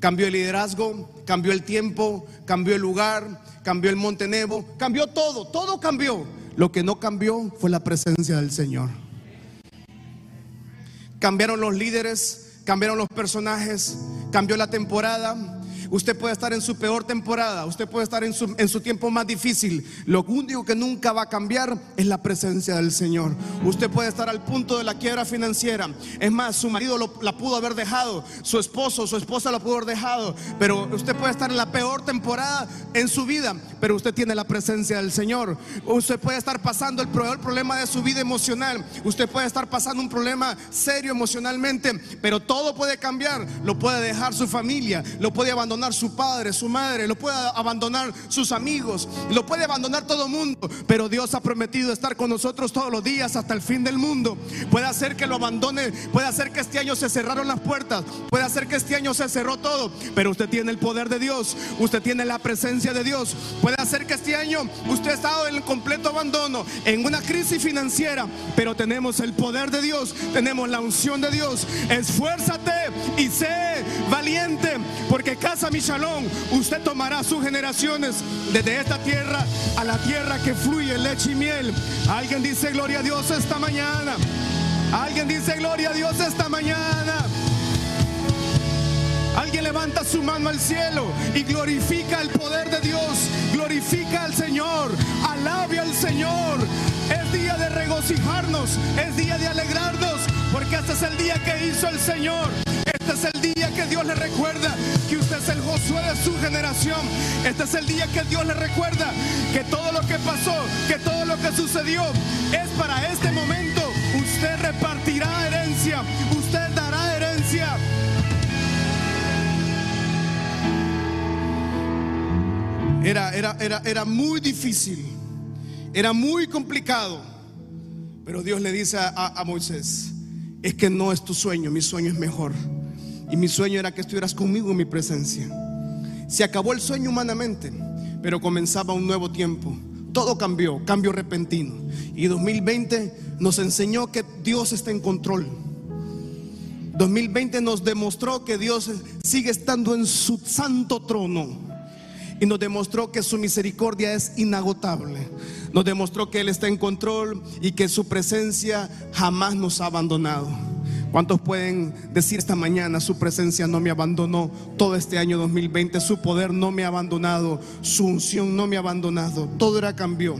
Cambió 0.00 0.26
el 0.26 0.32
liderazgo, 0.32 1.08
cambió 1.24 1.52
el 1.52 1.62
tiempo, 1.62 2.26
cambió 2.44 2.74
el 2.74 2.82
lugar, 2.82 3.40
cambió 3.62 3.88
el 3.88 3.94
monte 3.94 4.26
Nebo, 4.26 4.64
cambió 4.76 5.06
todo, 5.06 5.46
todo 5.46 5.78
cambió. 5.78 6.24
Lo 6.56 6.72
que 6.72 6.82
no 6.82 6.98
cambió 6.98 7.52
fue 7.60 7.70
la 7.70 7.84
presencia 7.84 8.36
del 8.36 8.50
Señor. 8.50 8.90
Cambiaron 11.22 11.60
los 11.60 11.72
líderes, 11.72 12.48
cambiaron 12.64 12.98
los 12.98 13.06
personajes, 13.06 13.96
cambió 14.32 14.56
la 14.56 14.70
temporada, 14.70 15.36
Usted 15.92 16.16
puede 16.16 16.32
estar 16.32 16.54
en 16.54 16.62
su 16.62 16.76
peor 16.76 17.04
temporada, 17.04 17.66
usted 17.66 17.86
puede 17.86 18.04
estar 18.04 18.24
en 18.24 18.32
su, 18.32 18.54
en 18.56 18.66
su 18.66 18.80
tiempo 18.80 19.10
más 19.10 19.26
difícil. 19.26 19.86
Lo 20.06 20.22
único 20.22 20.64
que 20.64 20.74
nunca 20.74 21.12
va 21.12 21.24
a 21.24 21.28
cambiar 21.28 21.76
es 21.98 22.06
la 22.06 22.22
presencia 22.22 22.76
del 22.76 22.92
Señor. 22.92 23.36
Usted 23.62 23.90
puede 23.90 24.08
estar 24.08 24.30
al 24.30 24.42
punto 24.42 24.78
de 24.78 24.84
la 24.84 24.94
quiebra 24.94 25.26
financiera. 25.26 25.90
Es 26.18 26.32
más, 26.32 26.56
su 26.56 26.70
marido 26.70 26.96
lo, 26.96 27.12
la 27.20 27.36
pudo 27.36 27.56
haber 27.56 27.74
dejado, 27.74 28.24
su 28.40 28.58
esposo, 28.58 29.06
su 29.06 29.18
esposa 29.18 29.50
la 29.50 29.58
pudo 29.58 29.74
haber 29.74 29.88
dejado. 29.88 30.34
Pero 30.58 30.88
usted 30.94 31.14
puede 31.14 31.32
estar 31.32 31.50
en 31.50 31.58
la 31.58 31.70
peor 31.70 32.02
temporada 32.06 32.66
en 32.94 33.06
su 33.06 33.26
vida, 33.26 33.54
pero 33.78 33.94
usted 33.94 34.14
tiene 34.14 34.34
la 34.34 34.44
presencia 34.44 34.96
del 34.96 35.12
Señor. 35.12 35.58
Usted 35.84 36.18
puede 36.18 36.38
estar 36.38 36.62
pasando 36.62 37.02
el 37.02 37.08
peor 37.08 37.38
problema 37.38 37.76
de 37.76 37.86
su 37.86 38.02
vida 38.02 38.20
emocional. 38.20 38.82
Usted 39.04 39.28
puede 39.28 39.46
estar 39.46 39.68
pasando 39.68 40.02
un 40.02 40.08
problema 40.08 40.56
serio 40.70 41.10
emocionalmente, 41.10 41.92
pero 42.22 42.40
todo 42.40 42.74
puede 42.74 42.96
cambiar. 42.96 43.46
Lo 43.62 43.78
puede 43.78 44.00
dejar 44.00 44.32
su 44.32 44.48
familia, 44.48 45.04
lo 45.20 45.34
puede 45.34 45.52
su 45.90 46.14
padre, 46.14 46.52
su 46.52 46.68
madre, 46.68 47.08
lo 47.08 47.16
puede 47.16 47.36
abandonar 47.54 48.12
sus 48.28 48.52
amigos, 48.52 49.08
lo 49.30 49.44
puede 49.44 49.64
abandonar 49.64 50.06
todo 50.06 50.28
mundo, 50.28 50.70
pero 50.86 51.08
Dios 51.08 51.34
ha 51.34 51.40
prometido 51.40 51.92
estar 51.92 52.14
con 52.14 52.30
nosotros 52.30 52.72
todos 52.72 52.92
los 52.92 53.02
días 53.02 53.34
hasta 53.36 53.54
el 53.54 53.62
fin 53.62 53.82
del 53.82 53.98
mundo. 53.98 54.36
Puede 54.70 54.86
hacer 54.86 55.16
que 55.16 55.26
lo 55.26 55.36
abandone, 55.36 55.90
puede 56.12 56.28
hacer 56.28 56.52
que 56.52 56.60
este 56.60 56.78
año 56.78 56.94
se 56.94 57.08
cerraron 57.08 57.48
las 57.48 57.60
puertas, 57.60 58.04
puede 58.30 58.44
hacer 58.44 58.68
que 58.68 58.76
este 58.76 58.94
año 58.94 59.14
se 59.14 59.28
cerró 59.28 59.56
todo, 59.56 59.90
pero 60.14 60.30
usted 60.30 60.48
tiene 60.48 60.70
el 60.70 60.78
poder 60.78 61.08
de 61.08 61.18
Dios, 61.18 61.56
usted 61.78 62.02
tiene 62.02 62.24
la 62.24 62.38
presencia 62.38 62.92
de 62.92 63.02
Dios. 63.02 63.34
Puede 63.60 63.76
hacer 63.78 64.06
que 64.06 64.14
este 64.14 64.36
año 64.36 64.68
usted 64.88 65.10
ha 65.10 65.14
estado 65.14 65.48
en 65.48 65.62
completo 65.62 66.10
abandono, 66.10 66.64
en 66.84 67.04
una 67.04 67.20
crisis 67.20 67.62
financiera, 67.62 68.26
pero 68.54 68.74
tenemos 68.74 69.20
el 69.20 69.32
poder 69.32 69.70
de 69.70 69.80
Dios, 69.80 70.14
tenemos 70.32 70.68
la 70.68 70.80
unción 70.80 71.20
de 71.20 71.30
Dios. 71.30 71.66
Esfuérzate 71.88 72.72
y 73.16 73.28
sé 73.28 73.84
valiente, 74.10 74.76
porque 75.08 75.36
casa 75.36 75.70
mi 75.72 75.80
shalom, 75.80 76.24
usted 76.52 76.82
tomará 76.82 77.24
sus 77.24 77.42
generaciones 77.42 78.16
desde 78.52 78.78
esta 78.78 78.98
tierra 78.98 79.44
a 79.78 79.84
la 79.84 79.96
tierra 79.98 80.38
que 80.38 80.54
fluye 80.54 80.98
leche 80.98 81.32
y 81.32 81.34
miel. 81.34 81.74
Alguien 82.10 82.42
dice 82.42 82.72
gloria 82.72 83.00
a 83.00 83.02
Dios 83.02 83.30
esta 83.30 83.58
mañana. 83.58 84.16
Alguien 84.92 85.26
dice 85.26 85.56
gloria 85.56 85.90
a 85.90 85.92
Dios 85.94 86.20
esta 86.20 86.50
mañana. 86.50 87.24
Levanta 89.60 90.04
su 90.04 90.22
mano 90.22 90.48
al 90.48 90.58
cielo 90.58 91.06
y 91.34 91.42
glorifica 91.42 92.22
el 92.22 92.30
poder 92.30 92.70
de 92.70 92.80
Dios, 92.80 93.28
glorifica 93.52 94.24
al 94.24 94.34
Señor, 94.34 94.92
alabe 95.28 95.78
al 95.78 95.92
Señor. 95.92 96.58
Es 97.10 97.32
día 97.32 97.56
de 97.56 97.68
regocijarnos, 97.68 98.78
es 98.96 99.16
día 99.16 99.36
de 99.36 99.48
alegrarnos, 99.48 100.20
porque 100.52 100.76
este 100.76 100.92
es 100.92 101.02
el 101.02 101.16
día 101.18 101.34
que 101.44 101.66
hizo 101.66 101.88
el 101.88 101.98
Señor. 101.98 102.48
Este 102.86 103.12
es 103.12 103.34
el 103.34 103.54
día 103.54 103.68
que 103.74 103.84
Dios 103.86 104.06
le 104.06 104.14
recuerda 104.14 104.74
que 105.10 105.18
usted 105.18 105.38
es 105.38 105.48
el 105.48 105.60
Josué 105.60 106.00
de 106.02 106.16
su 106.22 106.38
generación. 106.40 107.00
Este 107.44 107.64
es 107.64 107.74
el 107.74 107.86
día 107.86 108.06
que 108.06 108.22
Dios 108.22 108.46
le 108.46 108.54
recuerda 108.54 109.12
que 109.52 109.64
todo 109.64 109.92
lo 109.92 110.00
que 110.00 110.18
pasó, 110.20 110.54
que 110.88 110.98
todo 110.98 111.24
lo 111.24 111.36
que 111.36 111.52
sucedió 111.52 112.04
es 112.52 112.68
para 112.78 113.06
este 113.08 113.30
momento. 113.32 113.82
Usted 114.14 114.56
repartirá 114.60 115.46
herencia, 115.46 116.02
usted 116.30 116.68
dará 116.74 117.16
herencia. 117.16 117.76
Era, 123.04 123.34
era, 123.34 123.56
era, 123.58 123.82
era 123.84 124.04
muy 124.04 124.38
difícil, 124.38 125.04
era 125.92 126.12
muy 126.12 126.46
complicado, 126.46 127.20
pero 128.24 128.44
Dios 128.44 128.60
le 128.60 128.70
dice 128.70 128.96
a, 128.96 129.40
a 129.40 129.44
Moisés, 129.44 130.12
es 130.62 130.74
que 130.74 130.88
no 130.88 131.10
es 131.10 131.24
tu 131.24 131.34
sueño, 131.34 131.72
mi 131.72 131.82
sueño 131.82 132.12
es 132.12 132.18
mejor. 132.18 132.52
Y 133.28 133.36
mi 133.36 133.48
sueño 133.48 133.80
era 133.80 133.92
que 133.92 134.02
estuvieras 134.02 134.34
conmigo 134.34 134.70
en 134.70 134.76
mi 134.76 134.84
presencia. 134.84 135.48
Se 136.28 136.44
acabó 136.44 136.72
el 136.72 136.80
sueño 136.80 137.10
humanamente, 137.10 137.72
pero 138.22 138.40
comenzaba 138.40 138.94
un 138.94 139.06
nuevo 139.06 139.32
tiempo. 139.32 139.76
Todo 140.12 140.38
cambió, 140.38 140.84
cambio 140.84 141.10
repentino. 141.10 141.74
Y 142.14 142.26
2020 142.26 143.36
nos 143.40 143.58
enseñó 143.58 144.12
que 144.12 144.24
Dios 144.44 144.72
está 144.72 144.92
en 144.92 145.00
control. 145.00 145.48
2020 146.98 147.62
nos 147.62 147.82
demostró 147.82 148.44
que 148.44 148.58
Dios 148.58 148.90
sigue 149.24 149.50
estando 149.50 149.94
en 149.94 150.06
su 150.06 150.38
santo 150.38 151.00
trono 151.00 151.71
y 152.42 152.46
nos 152.46 152.58
demostró 152.58 153.12
que 153.12 153.22
su 153.22 153.38
misericordia 153.38 154.14
es 154.14 154.32
inagotable. 154.36 155.28
Nos 155.72 155.84
demostró 155.84 156.28
que 156.28 156.40
Él 156.40 156.48
está 156.48 156.66
en 156.66 156.76
control 156.76 157.40
y 157.60 157.70
que 157.70 157.88
su 157.88 158.08
presencia 158.08 158.90
jamás 159.12 159.54
nos 159.54 159.80
ha 159.80 159.86
abandonado. 159.86 160.50
¿Cuántos 161.12 161.40
pueden 161.40 161.94
decir 162.12 162.40
esta 162.40 162.56
mañana, 162.56 162.98
su 162.98 163.16
presencia 163.16 163.68
no 163.68 163.78
me 163.78 163.90
abandonó 163.90 164.50
todo 164.76 164.96
este 164.96 165.18
año 165.18 165.38
2020, 165.38 166.00
su 166.00 166.20
poder 166.20 166.52
no 166.52 166.72
me 166.72 166.82
ha 166.82 166.88
abandonado, 166.88 167.60
su 167.80 168.06
unción 168.06 168.56
no 168.56 168.66
me 168.66 168.74
ha 168.74 168.80
abandonado, 168.80 169.48
todo 169.56 169.78
era 169.78 169.94
cambió. 169.94 170.34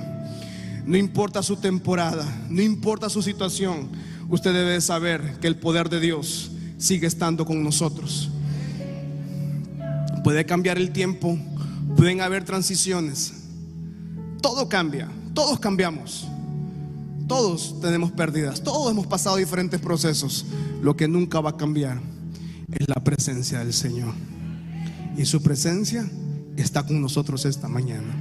No 0.84 0.96
importa 0.96 1.40
su 1.40 1.58
temporada, 1.58 2.26
no 2.50 2.62
importa 2.62 3.10
su 3.10 3.22
situación, 3.22 3.90
usted 4.28 4.52
debe 4.52 4.80
saber 4.80 5.38
que 5.40 5.46
el 5.46 5.54
poder 5.54 5.88
de 5.88 6.00
Dios 6.00 6.50
sigue 6.78 7.06
estando 7.06 7.46
con 7.46 7.62
nosotros. 7.62 8.28
Puede 10.24 10.44
cambiar 10.46 10.78
el 10.78 10.90
tiempo, 10.90 11.36
Pueden 12.02 12.20
haber 12.20 12.44
transiciones. 12.44 13.32
Todo 14.40 14.68
cambia, 14.68 15.08
todos 15.34 15.60
cambiamos. 15.60 16.26
Todos 17.28 17.80
tenemos 17.80 18.10
pérdidas, 18.10 18.60
todos 18.60 18.90
hemos 18.90 19.06
pasado 19.06 19.36
diferentes 19.36 19.80
procesos. 19.80 20.44
Lo 20.82 20.96
que 20.96 21.06
nunca 21.06 21.40
va 21.40 21.50
a 21.50 21.56
cambiar 21.56 22.00
es 22.72 22.88
la 22.88 22.96
presencia 23.04 23.60
del 23.60 23.72
Señor. 23.72 24.12
Y 25.16 25.26
su 25.26 25.44
presencia 25.44 26.10
está 26.56 26.84
con 26.84 27.00
nosotros 27.00 27.44
esta 27.44 27.68
mañana. 27.68 28.12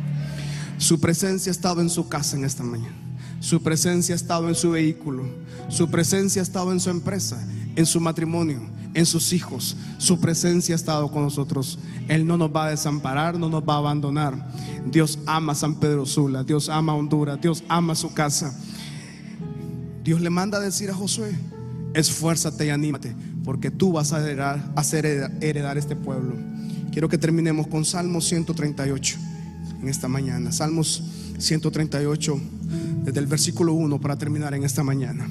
Su 0.78 1.00
presencia 1.00 1.50
ha 1.50 1.56
estado 1.56 1.82
en 1.82 1.90
su 1.90 2.08
casa 2.08 2.38
en 2.38 2.46
esta 2.46 2.62
mañana. 2.62 2.94
Su 3.40 3.64
presencia 3.64 4.14
ha 4.14 4.16
estado 4.16 4.48
en 4.48 4.54
su 4.54 4.70
vehículo. 4.70 5.24
Su 5.70 5.90
presencia 5.90 6.44
ha 6.44 6.44
estado 6.44 6.72
en 6.72 6.80
su 6.80 6.92
empresa, 6.92 7.44
en 7.76 7.88
su 7.88 8.00
matrimonio, 8.00 8.62
en 8.94 9.06
sus 9.06 9.34
hijos. 9.34 9.76
Su 9.98 10.20
presencia 10.20 10.76
ha 10.76 10.78
estado 10.78 11.12
con 11.12 11.24
nosotros. 11.24 11.80
Él 12.08 12.26
no 12.26 12.38
nos 12.38 12.54
va 12.54 12.66
a 12.66 12.70
desamparar, 12.70 13.38
no 13.38 13.50
nos 13.50 13.64
va 13.64 13.76
a 13.76 13.78
abandonar. 13.78 14.52
Dios 14.86 15.20
ama 15.26 15.56
San 15.56 15.76
Pedro 15.76 16.06
Sula, 16.06 16.44
Dios 16.44 16.70
ama 16.70 16.96
Honduras, 16.96 17.40
Dios 17.42 17.64
ama 17.68 17.96
su 17.96 18.14
casa. 18.14 18.58
Dios 20.04 20.22
le 20.22 20.30
manda 20.30 20.58
a 20.58 20.62
decir 20.62 20.90
a 20.90 20.96
Josué, 20.96 21.32
esfuérzate 21.94 22.66
y 22.66 22.70
anímate, 22.70 23.16
porque 23.44 23.70
tú 23.70 23.92
vas 23.92 24.14
a 24.14 24.20
heredar, 24.20 24.72
hacer 24.76 25.06
heredar 25.42 25.78
este 25.78 25.96
pueblo. 25.96 26.34
Quiero 26.92 27.08
que 27.08 27.18
terminemos 27.18 27.68
con 27.68 27.86
Salmos 27.86 28.28
138 28.28 29.18
en 29.82 29.88
esta 29.88 30.08
mañana. 30.08 30.52
Salmos 30.52 31.04
138, 31.38 32.42
desde 33.04 33.20
el 33.20 33.28
versículo 33.28 33.74
1 33.74 34.02
para 34.02 34.18
terminar 34.18 34.54
en 34.56 34.64
esta 34.64 34.84
mañana 34.84 35.30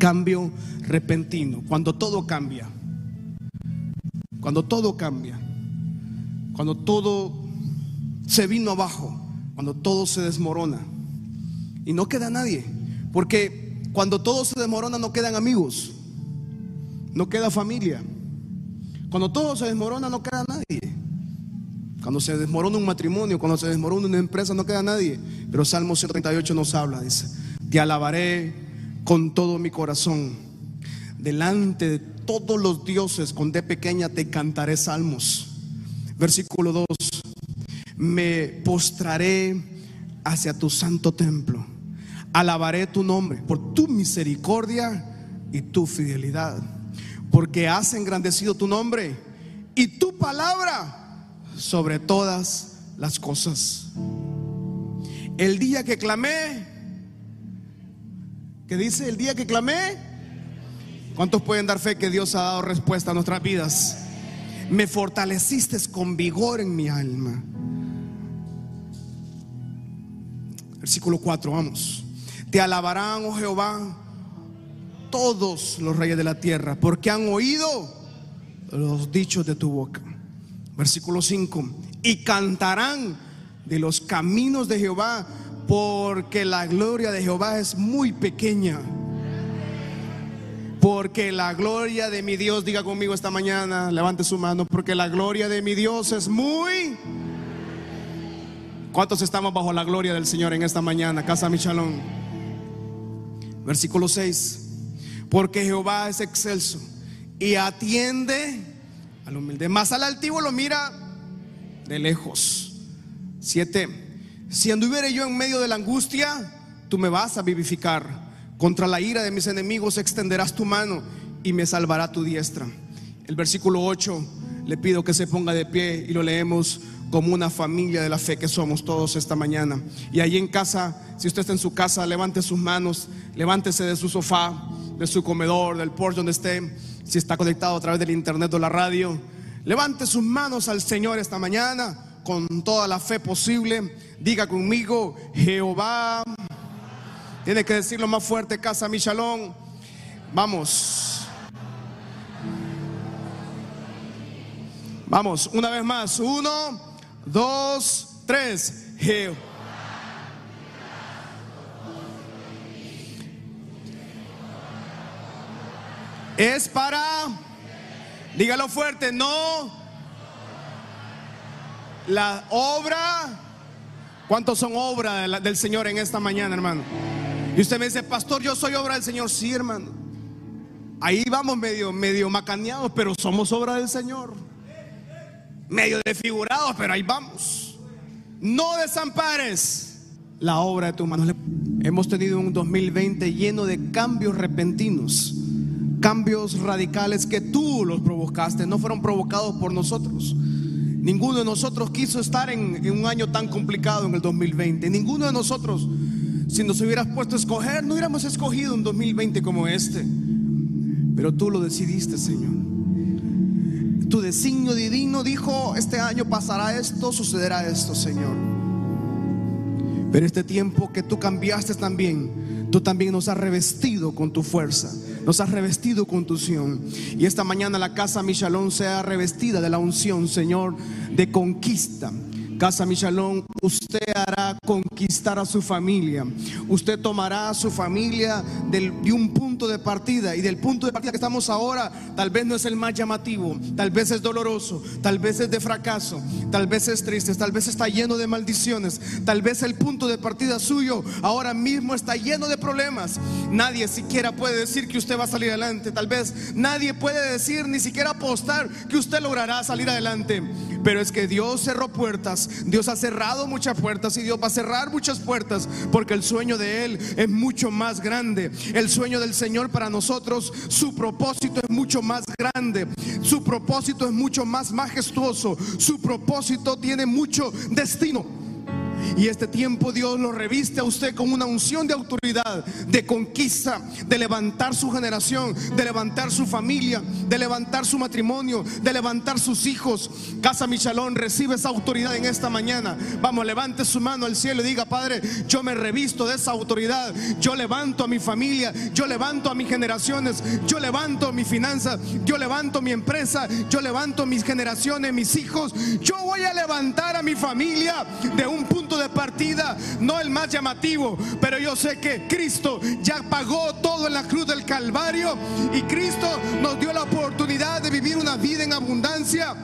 cambio 0.00 0.50
repentino, 0.88 1.62
cuando 1.68 1.94
todo 1.94 2.26
cambia, 2.26 2.68
cuando 4.40 4.64
todo 4.64 4.96
cambia, 4.96 5.38
cuando 6.54 6.74
todo 6.74 7.32
se 8.26 8.48
vino 8.48 8.72
abajo, 8.72 9.20
cuando 9.54 9.74
todo 9.74 10.06
se 10.06 10.22
desmorona 10.22 10.80
y 11.84 11.92
no 11.92 12.08
queda 12.08 12.30
nadie, 12.30 12.64
porque 13.12 13.82
cuando 13.92 14.22
todo 14.22 14.44
se 14.44 14.58
desmorona 14.58 14.98
no 14.98 15.12
quedan 15.12 15.36
amigos, 15.36 15.92
no 17.12 17.28
queda 17.28 17.50
familia, 17.50 18.02
cuando 19.10 19.30
todo 19.30 19.54
se 19.54 19.66
desmorona 19.66 20.08
no 20.08 20.22
queda 20.22 20.44
nadie. 20.48 20.80
Cuando 22.02 22.18
se 22.18 22.38
desmorona 22.38 22.78
un 22.78 22.86
matrimonio, 22.86 23.38
cuando 23.38 23.58
se 23.58 23.68
desmorona 23.68 24.06
una 24.06 24.16
empresa, 24.16 24.54
no 24.54 24.64
queda 24.64 24.82
nadie. 24.82 25.20
Pero 25.50 25.66
Salmo 25.66 25.94
138 25.94 26.54
nos 26.54 26.74
habla, 26.74 27.02
dice, 27.02 27.26
te 27.68 27.78
alabaré 27.78 28.69
con 29.04 29.34
todo 29.34 29.58
mi 29.58 29.70
corazón. 29.70 30.34
Delante 31.18 31.88
de 31.88 31.98
todos 31.98 32.60
los 32.60 32.84
dioses, 32.84 33.32
con 33.32 33.52
de 33.52 33.62
pequeña 33.62 34.08
te 34.08 34.30
cantaré 34.30 34.76
salmos. 34.76 35.48
Versículo 36.16 36.72
2. 36.72 36.86
Me 37.96 38.46
postraré 38.64 39.62
hacia 40.24 40.58
tu 40.58 40.70
santo 40.70 41.12
templo. 41.12 41.66
Alabaré 42.32 42.86
tu 42.86 43.02
nombre 43.02 43.42
por 43.42 43.74
tu 43.74 43.88
misericordia 43.88 45.04
y 45.52 45.60
tu 45.60 45.86
fidelidad. 45.86 46.58
Porque 47.30 47.68
has 47.68 47.94
engrandecido 47.94 48.54
tu 48.54 48.66
nombre 48.66 49.16
y 49.74 49.98
tu 49.98 50.16
palabra 50.16 51.26
sobre 51.56 51.98
todas 51.98 52.78
las 52.96 53.18
cosas. 53.18 53.88
El 55.38 55.58
día 55.58 55.84
que 55.84 55.96
clamé, 55.96 56.66
que 58.70 58.76
dice 58.76 59.08
el 59.08 59.16
día 59.16 59.34
que 59.34 59.46
clamé. 59.46 59.96
¿Cuántos 61.16 61.42
pueden 61.42 61.66
dar 61.66 61.80
fe 61.80 61.96
que 61.96 62.08
Dios 62.08 62.36
ha 62.36 62.42
dado 62.42 62.62
respuesta 62.62 63.10
a 63.10 63.14
nuestras 63.14 63.42
vidas? 63.42 64.04
Me 64.70 64.86
fortaleciste 64.86 65.76
con 65.90 66.16
vigor 66.16 66.60
en 66.60 66.76
mi 66.76 66.88
alma. 66.88 67.42
Versículo 70.78 71.18
4, 71.18 71.50
vamos. 71.50 72.04
Te 72.52 72.60
alabarán, 72.60 73.24
oh 73.24 73.32
Jehová, 73.32 73.98
todos 75.10 75.80
los 75.80 75.96
reyes 75.96 76.16
de 76.16 76.22
la 76.22 76.38
tierra, 76.38 76.76
porque 76.76 77.10
han 77.10 77.26
oído 77.26 77.92
los 78.70 79.10
dichos 79.10 79.44
de 79.46 79.56
tu 79.56 79.68
boca. 79.68 80.00
Versículo 80.76 81.20
5. 81.20 81.70
Y 82.04 82.22
cantarán 82.22 83.16
de 83.66 83.80
los 83.80 84.00
caminos 84.00 84.68
de 84.68 84.78
Jehová 84.78 85.26
porque 85.70 86.44
la 86.44 86.66
gloria 86.66 87.12
de 87.12 87.22
Jehová 87.22 87.60
es 87.60 87.76
muy 87.76 88.10
pequeña. 88.10 88.80
Porque 90.80 91.30
la 91.30 91.54
gloria 91.54 92.10
de 92.10 92.24
mi 92.24 92.36
Dios, 92.36 92.64
diga 92.64 92.82
conmigo 92.82 93.14
esta 93.14 93.30
mañana, 93.30 93.92
levante 93.92 94.24
su 94.24 94.36
mano, 94.36 94.64
porque 94.64 94.96
la 94.96 95.06
gloria 95.06 95.48
de 95.48 95.62
mi 95.62 95.76
Dios 95.76 96.10
es 96.10 96.26
muy... 96.26 96.96
¿Cuántos 98.90 99.22
estamos 99.22 99.54
bajo 99.54 99.72
la 99.72 99.84
gloria 99.84 100.12
del 100.12 100.26
Señor 100.26 100.54
en 100.54 100.64
esta 100.64 100.82
mañana? 100.82 101.24
Casa 101.24 101.48
Michalón. 101.48 102.00
Versículo 103.64 104.08
6. 104.08 104.70
Porque 105.28 105.62
Jehová 105.62 106.08
es 106.08 106.20
excelso 106.20 106.80
y 107.38 107.54
atiende 107.54 108.60
al 109.24 109.36
humilde. 109.36 109.68
Más 109.68 109.92
al 109.92 110.02
altivo 110.02 110.40
lo 110.40 110.50
mira 110.50 110.90
de 111.86 112.00
lejos. 112.00 112.72
7 113.38 114.09
si 114.50 114.72
anduviere 114.72 115.12
yo 115.12 115.26
en 115.26 115.36
medio 115.36 115.60
de 115.60 115.68
la 115.68 115.76
angustia, 115.76 116.52
tú 116.88 116.98
me 116.98 117.08
vas 117.08 117.38
a 117.38 117.42
vivificar. 117.42 118.04
Contra 118.58 118.88
la 118.88 119.00
ira 119.00 119.22
de 119.22 119.30
mis 119.30 119.46
enemigos 119.46 119.96
extenderás 119.96 120.54
tu 120.54 120.64
mano 120.64 121.02
y 121.44 121.52
me 121.52 121.64
salvará 121.64 122.10
tu 122.10 122.24
diestra. 122.24 122.66
El 123.28 123.36
versículo 123.36 123.80
8 123.84 124.26
le 124.66 124.76
pido 124.76 125.04
que 125.04 125.14
se 125.14 125.28
ponga 125.28 125.54
de 125.54 125.66
pie 125.66 126.04
y 126.08 126.12
lo 126.12 126.24
leemos 126.24 126.80
como 127.12 127.32
una 127.32 127.48
familia 127.48 128.02
de 128.02 128.08
la 128.08 128.18
fe 128.18 128.38
que 128.38 128.48
somos 128.48 128.84
todos 128.84 129.14
esta 129.14 129.36
mañana. 129.36 129.80
Y 130.10 130.18
ahí 130.18 130.36
en 130.36 130.48
casa, 130.48 131.00
si 131.16 131.28
usted 131.28 131.42
está 131.42 131.52
en 131.52 131.58
su 131.58 131.72
casa, 131.72 132.04
levante 132.04 132.42
sus 132.42 132.58
manos, 132.58 133.06
levántese 133.36 133.84
de 133.84 133.94
su 133.94 134.08
sofá, 134.08 134.52
de 134.98 135.06
su 135.06 135.22
comedor, 135.22 135.76
del 135.76 135.92
porche 135.92 136.16
donde 136.16 136.32
esté, 136.32 136.76
si 137.04 137.18
está 137.18 137.36
conectado 137.36 137.76
a 137.76 137.80
través 137.80 138.00
del 138.00 138.10
internet 138.10 138.52
o 138.52 138.58
la 138.58 138.68
radio. 138.68 139.16
Levante 139.64 140.06
sus 140.06 140.24
manos 140.24 140.68
al 140.68 140.80
Señor 140.80 141.20
esta 141.20 141.38
mañana 141.38 142.09
con 142.24 142.62
toda 142.62 142.86
la 142.86 142.98
fe 142.98 143.20
posible. 143.20 143.96
Diga 144.18 144.46
conmigo, 144.46 145.16
Jehová. 145.34 146.22
Tiene 147.44 147.64
que 147.64 147.74
decirlo 147.74 148.06
más 148.06 148.22
fuerte, 148.22 148.58
casa 148.58 148.88
Michalón. 148.88 149.54
Vamos. 150.32 151.26
Vamos, 155.06 155.50
una 155.52 155.70
vez 155.70 155.82
más. 155.82 156.20
Uno, 156.20 156.80
dos, 157.24 158.22
tres. 158.26 158.86
Es 166.36 166.68
para, 166.68 167.26
dígalo 168.36 168.68
fuerte, 168.68 169.12
no. 169.12 169.79
La 172.10 172.42
obra, 172.50 173.38
¿cuántos 174.26 174.58
son 174.58 174.72
obra 174.74 175.28
del 175.38 175.56
Señor 175.56 175.86
en 175.86 175.96
esta 175.96 176.18
mañana, 176.18 176.52
hermano? 176.56 176.82
Y 177.56 177.60
usted 177.60 177.78
me 177.78 177.84
dice, 177.84 178.02
pastor, 178.02 178.42
yo 178.42 178.56
soy 178.56 178.74
obra 178.74 178.94
del 178.94 179.04
Señor. 179.04 179.30
Sí, 179.30 179.52
hermano. 179.52 179.86
Ahí 181.00 181.22
vamos 181.30 181.56
medio, 181.56 181.92
medio 181.92 182.28
macaneados, 182.28 182.90
pero 182.96 183.14
somos 183.16 183.52
obra 183.52 183.76
del 183.76 183.88
Señor. 183.88 184.34
Medio 185.68 186.00
desfigurados, 186.04 186.74
pero 186.76 186.94
ahí 186.94 187.02
vamos. 187.02 187.78
No 188.40 188.76
desampares 188.78 190.08
la 190.40 190.58
obra 190.58 190.88
de 190.88 190.94
tu 190.94 191.06
mano. 191.06 191.32
Hemos 191.84 192.08
tenido 192.08 192.40
un 192.40 192.52
2020 192.52 193.34
lleno 193.34 193.66
de 193.66 193.92
cambios 193.92 194.36
repentinos, 194.36 195.36
cambios 196.00 196.58
radicales 196.58 197.24
que 197.24 197.40
tú 197.40 197.84
los 197.84 198.00
provocaste, 198.00 198.66
no 198.66 198.80
fueron 198.80 199.00
provocados 199.00 199.54
por 199.60 199.72
nosotros. 199.72 200.34
Ninguno 201.00 201.38
de 201.38 201.44
nosotros 201.44 201.90
quiso 201.90 202.20
estar 202.20 202.50
en, 202.50 202.90
un 202.90 203.06
año 203.06 203.30
tan 203.30 203.48
complicado 203.48 204.06
en 204.06 204.14
el 204.14 204.20
2020. 204.20 204.90
Ninguno 204.90 205.26
de 205.26 205.32
nosotros 205.32 205.88
si 206.50 206.64
nos 206.64 206.80
hubieras 206.80 207.06
puesto 207.06 207.36
a 207.36 207.38
escoger, 207.38 207.84
no 207.84 207.94
hubiéramos 207.94 208.24
escogido 208.24 208.74
un 208.74 208.82
2020 208.82 209.40
como 209.40 209.68
este. 209.68 210.04
Pero 211.14 211.32
tú 211.32 211.48
lo 211.48 211.60
decidiste, 211.60 212.18
Señor. 212.18 212.50
Tu 214.08 214.20
designio 214.20 214.74
divino 214.74 215.22
dijo, 215.22 215.76
este 215.76 216.00
año 216.00 216.24
pasará 216.24 216.76
esto, 216.76 217.12
sucederá 217.12 217.64
esto, 217.68 217.94
Señor. 217.94 218.34
Pero 220.10 220.26
este 220.26 220.42
tiempo 220.42 220.92
que 220.92 221.04
tú 221.04 221.20
cambiaste 221.20 221.76
también, 221.76 222.30
tú 222.70 222.80
también 222.80 223.12
nos 223.12 223.28
has 223.28 223.36
revestido 223.36 224.12
con 224.12 224.32
tu 224.32 224.42
fuerza, 224.42 224.92
nos 225.24 225.40
has 225.40 225.50
revestido 225.50 226.06
con 226.06 226.24
tu 226.24 226.34
unción. 226.34 226.80
Y 227.18 227.26
esta 227.26 227.44
mañana 227.44 227.78
la 227.78 227.94
casa 227.94 228.22
Michalón 228.22 228.70
sea 228.70 229.02
revestida 229.02 229.60
de 229.60 229.70
la 229.70 229.78
unción, 229.78 230.28
Señor, 230.28 230.76
de 231.10 231.30
conquista 231.30 232.12
Casa 232.60 232.84
Michalón, 232.84 233.46
usted 233.62 234.06
hará 234.14 234.54
conquistar 234.66 235.38
a 235.38 235.46
su 235.46 235.62
familia. 235.62 236.26
Usted 236.68 237.00
tomará 237.00 237.48
a 237.48 237.54
su 237.54 237.70
familia 237.70 238.44
de 238.70 238.90
un 239.10 239.32
punto 239.32 239.66
de 239.66 239.78
partida. 239.78 240.36
Y 240.36 240.42
del 240.42 240.58
punto 240.58 240.84
de 240.84 240.92
partida 240.92 241.10
que 241.10 241.16
estamos 241.16 241.48
ahora, 241.48 241.90
tal 242.14 242.28
vez 242.28 242.44
no 242.44 242.54
es 242.54 242.66
el 242.66 242.76
más 242.76 242.92
llamativo, 242.92 243.58
tal 243.76 243.90
vez 243.90 244.10
es 244.10 244.20
doloroso, 244.20 244.82
tal 245.00 245.18
vez 245.18 245.40
es 245.40 245.50
de 245.50 245.58
fracaso, 245.58 246.22
tal 246.50 246.66
vez 246.66 246.88
es 246.88 247.02
triste, 247.02 247.34
tal 247.34 247.50
vez 247.50 247.66
está 247.66 247.88
lleno 247.88 248.18
de 248.18 248.26
maldiciones, 248.26 249.00
tal 249.24 249.40
vez 249.40 249.62
el 249.62 249.74
punto 249.74 250.06
de 250.06 250.18
partida 250.18 250.58
suyo 250.58 251.02
ahora 251.22 251.54
mismo 251.54 251.94
está 251.94 252.14
lleno 252.16 252.46
de 252.46 252.58
problemas. 252.58 253.18
Nadie 253.50 253.88
siquiera 253.88 254.32
puede 254.32 254.58
decir 254.58 254.86
que 254.86 254.98
usted 254.98 255.18
va 255.18 255.24
a 255.24 255.28
salir 255.28 255.48
adelante. 255.48 255.92
Tal 255.92 256.08
vez 256.08 256.54
nadie 256.54 256.92
puede 256.92 257.32
decir, 257.32 257.66
ni 257.66 257.80
siquiera 257.80 258.10
apostar 258.10 258.68
que 258.88 258.98
usted 258.98 259.20
logrará 259.20 259.64
salir 259.64 259.88
adelante. 259.88 260.42
Pero 260.82 261.00
es 261.00 261.12
que 261.12 261.26
Dios 261.26 261.62
cerró 261.62 261.88
puertas, 261.88 262.48
Dios 262.66 262.88
ha 262.88 262.96
cerrado 262.96 263.46
muchas 263.46 263.80
puertas 263.80 264.16
y 264.16 264.22
Dios 264.22 264.38
va 264.42 264.46
a 264.46 264.50
cerrar 264.50 264.90
muchas 264.90 265.18
puertas 265.18 265.68
porque 265.92 266.14
el 266.14 266.22
sueño 266.22 266.58
de 266.58 266.84
Él 266.84 266.98
es 267.16 267.28
mucho 267.28 267.70
más 267.70 268.00
grande. 268.00 268.50
El 268.74 268.88
sueño 268.88 269.20
del 269.20 269.34
Señor 269.34 269.70
para 269.70 269.90
nosotros, 269.90 270.52
su 270.68 270.94
propósito 270.94 271.60
es 271.62 271.70
mucho 271.70 272.02
más 272.02 272.24
grande, 272.38 272.86
su 273.22 273.42
propósito 273.42 274.06
es 274.06 274.12
mucho 274.12 274.44
más 274.44 274.72
majestuoso, 274.72 275.56
su 275.78 276.00
propósito 276.00 276.78
tiene 276.78 277.06
mucho 277.06 277.52
destino. 277.70 278.40
Y 279.16 279.28
este 279.28 279.46
tiempo 279.46 279.92
Dios 279.92 280.18
lo 280.18 280.32
reviste 280.32 280.80
a 280.80 280.84
usted 280.84 281.14
con 281.14 281.32
una 281.32 281.44
unción 281.44 281.86
de 281.86 281.94
autoridad, 281.94 282.64
de 282.64 283.04
conquista, 283.04 283.80
de 284.06 284.18
levantar 284.18 284.74
su 284.74 284.90
generación, 284.90 285.54
de 285.76 285.84
levantar 285.84 286.30
su 286.30 286.46
familia, 286.46 287.02
de 287.28 287.38
levantar 287.38 287.84
su 287.84 287.98
matrimonio, 287.98 288.64
de 288.82 288.92
levantar 288.92 289.38
sus 289.38 289.66
hijos. 289.66 290.10
Casa 290.40 290.66
Michalón 290.66 291.14
recibe 291.14 291.56
esa 291.56 291.68
autoridad 291.68 292.16
en 292.16 292.24
esta 292.24 292.48
mañana. 292.48 292.96
Vamos, 293.20 293.44
levante 293.44 293.84
su 293.84 294.00
mano 294.00 294.26
al 294.26 294.36
cielo 294.36 294.62
y 294.62 294.66
diga, 294.66 294.84
Padre, 294.84 295.20
yo 295.46 295.62
me 295.62 295.74
revisto 295.74 296.26
de 296.26 296.36
esa 296.36 296.52
autoridad. 296.52 297.14
Yo 297.40 297.54
levanto 297.54 298.04
a 298.04 298.08
mi 298.08 298.18
familia, 298.18 298.72
yo 298.94 299.06
levanto 299.06 299.50
a 299.50 299.54
mis 299.54 299.68
generaciones, 299.68 300.42
yo 300.66 300.78
levanto 300.78 301.32
mi 301.32 301.44
finanzas, 301.44 302.00
yo 302.24 302.38
levanto 302.38 302.80
mi 302.80 302.92
empresa, 302.92 303.48
yo 303.68 303.80
levanto 303.80 304.26
mis 304.26 304.44
generaciones, 304.44 305.12
mis 305.12 305.34
hijos. 305.36 305.72
Yo 306.00 306.16
voy 306.24 306.44
a 306.44 306.54
levantar 306.54 307.16
a 307.16 307.22
mi 307.22 307.34
familia 307.34 308.06
de 308.36 308.46
un 308.46 308.64
punto 308.64 308.89
de 308.96 309.08
partida, 309.08 309.76
no 310.00 310.20
el 310.20 310.30
más 310.30 310.48
llamativo, 310.48 311.16
pero 311.40 311.58
yo 311.58 311.76
sé 311.76 311.98
que 311.98 312.26
Cristo 312.26 312.80
ya 313.02 313.22
pagó 313.28 313.74
todo 313.76 314.06
en 314.06 314.14
la 314.14 314.24
cruz 314.24 314.46
del 314.46 314.64
Calvario 314.64 315.36
y 315.72 315.82
Cristo 315.82 316.26
nos 316.62 316.78
dio 316.78 316.92
la 316.92 317.02
oportunidad 317.02 317.82
de 317.82 317.90
vivir 317.90 318.16
una 318.16 318.36
vida 318.36 318.64
en 318.64 318.72
abundancia. 318.72 319.54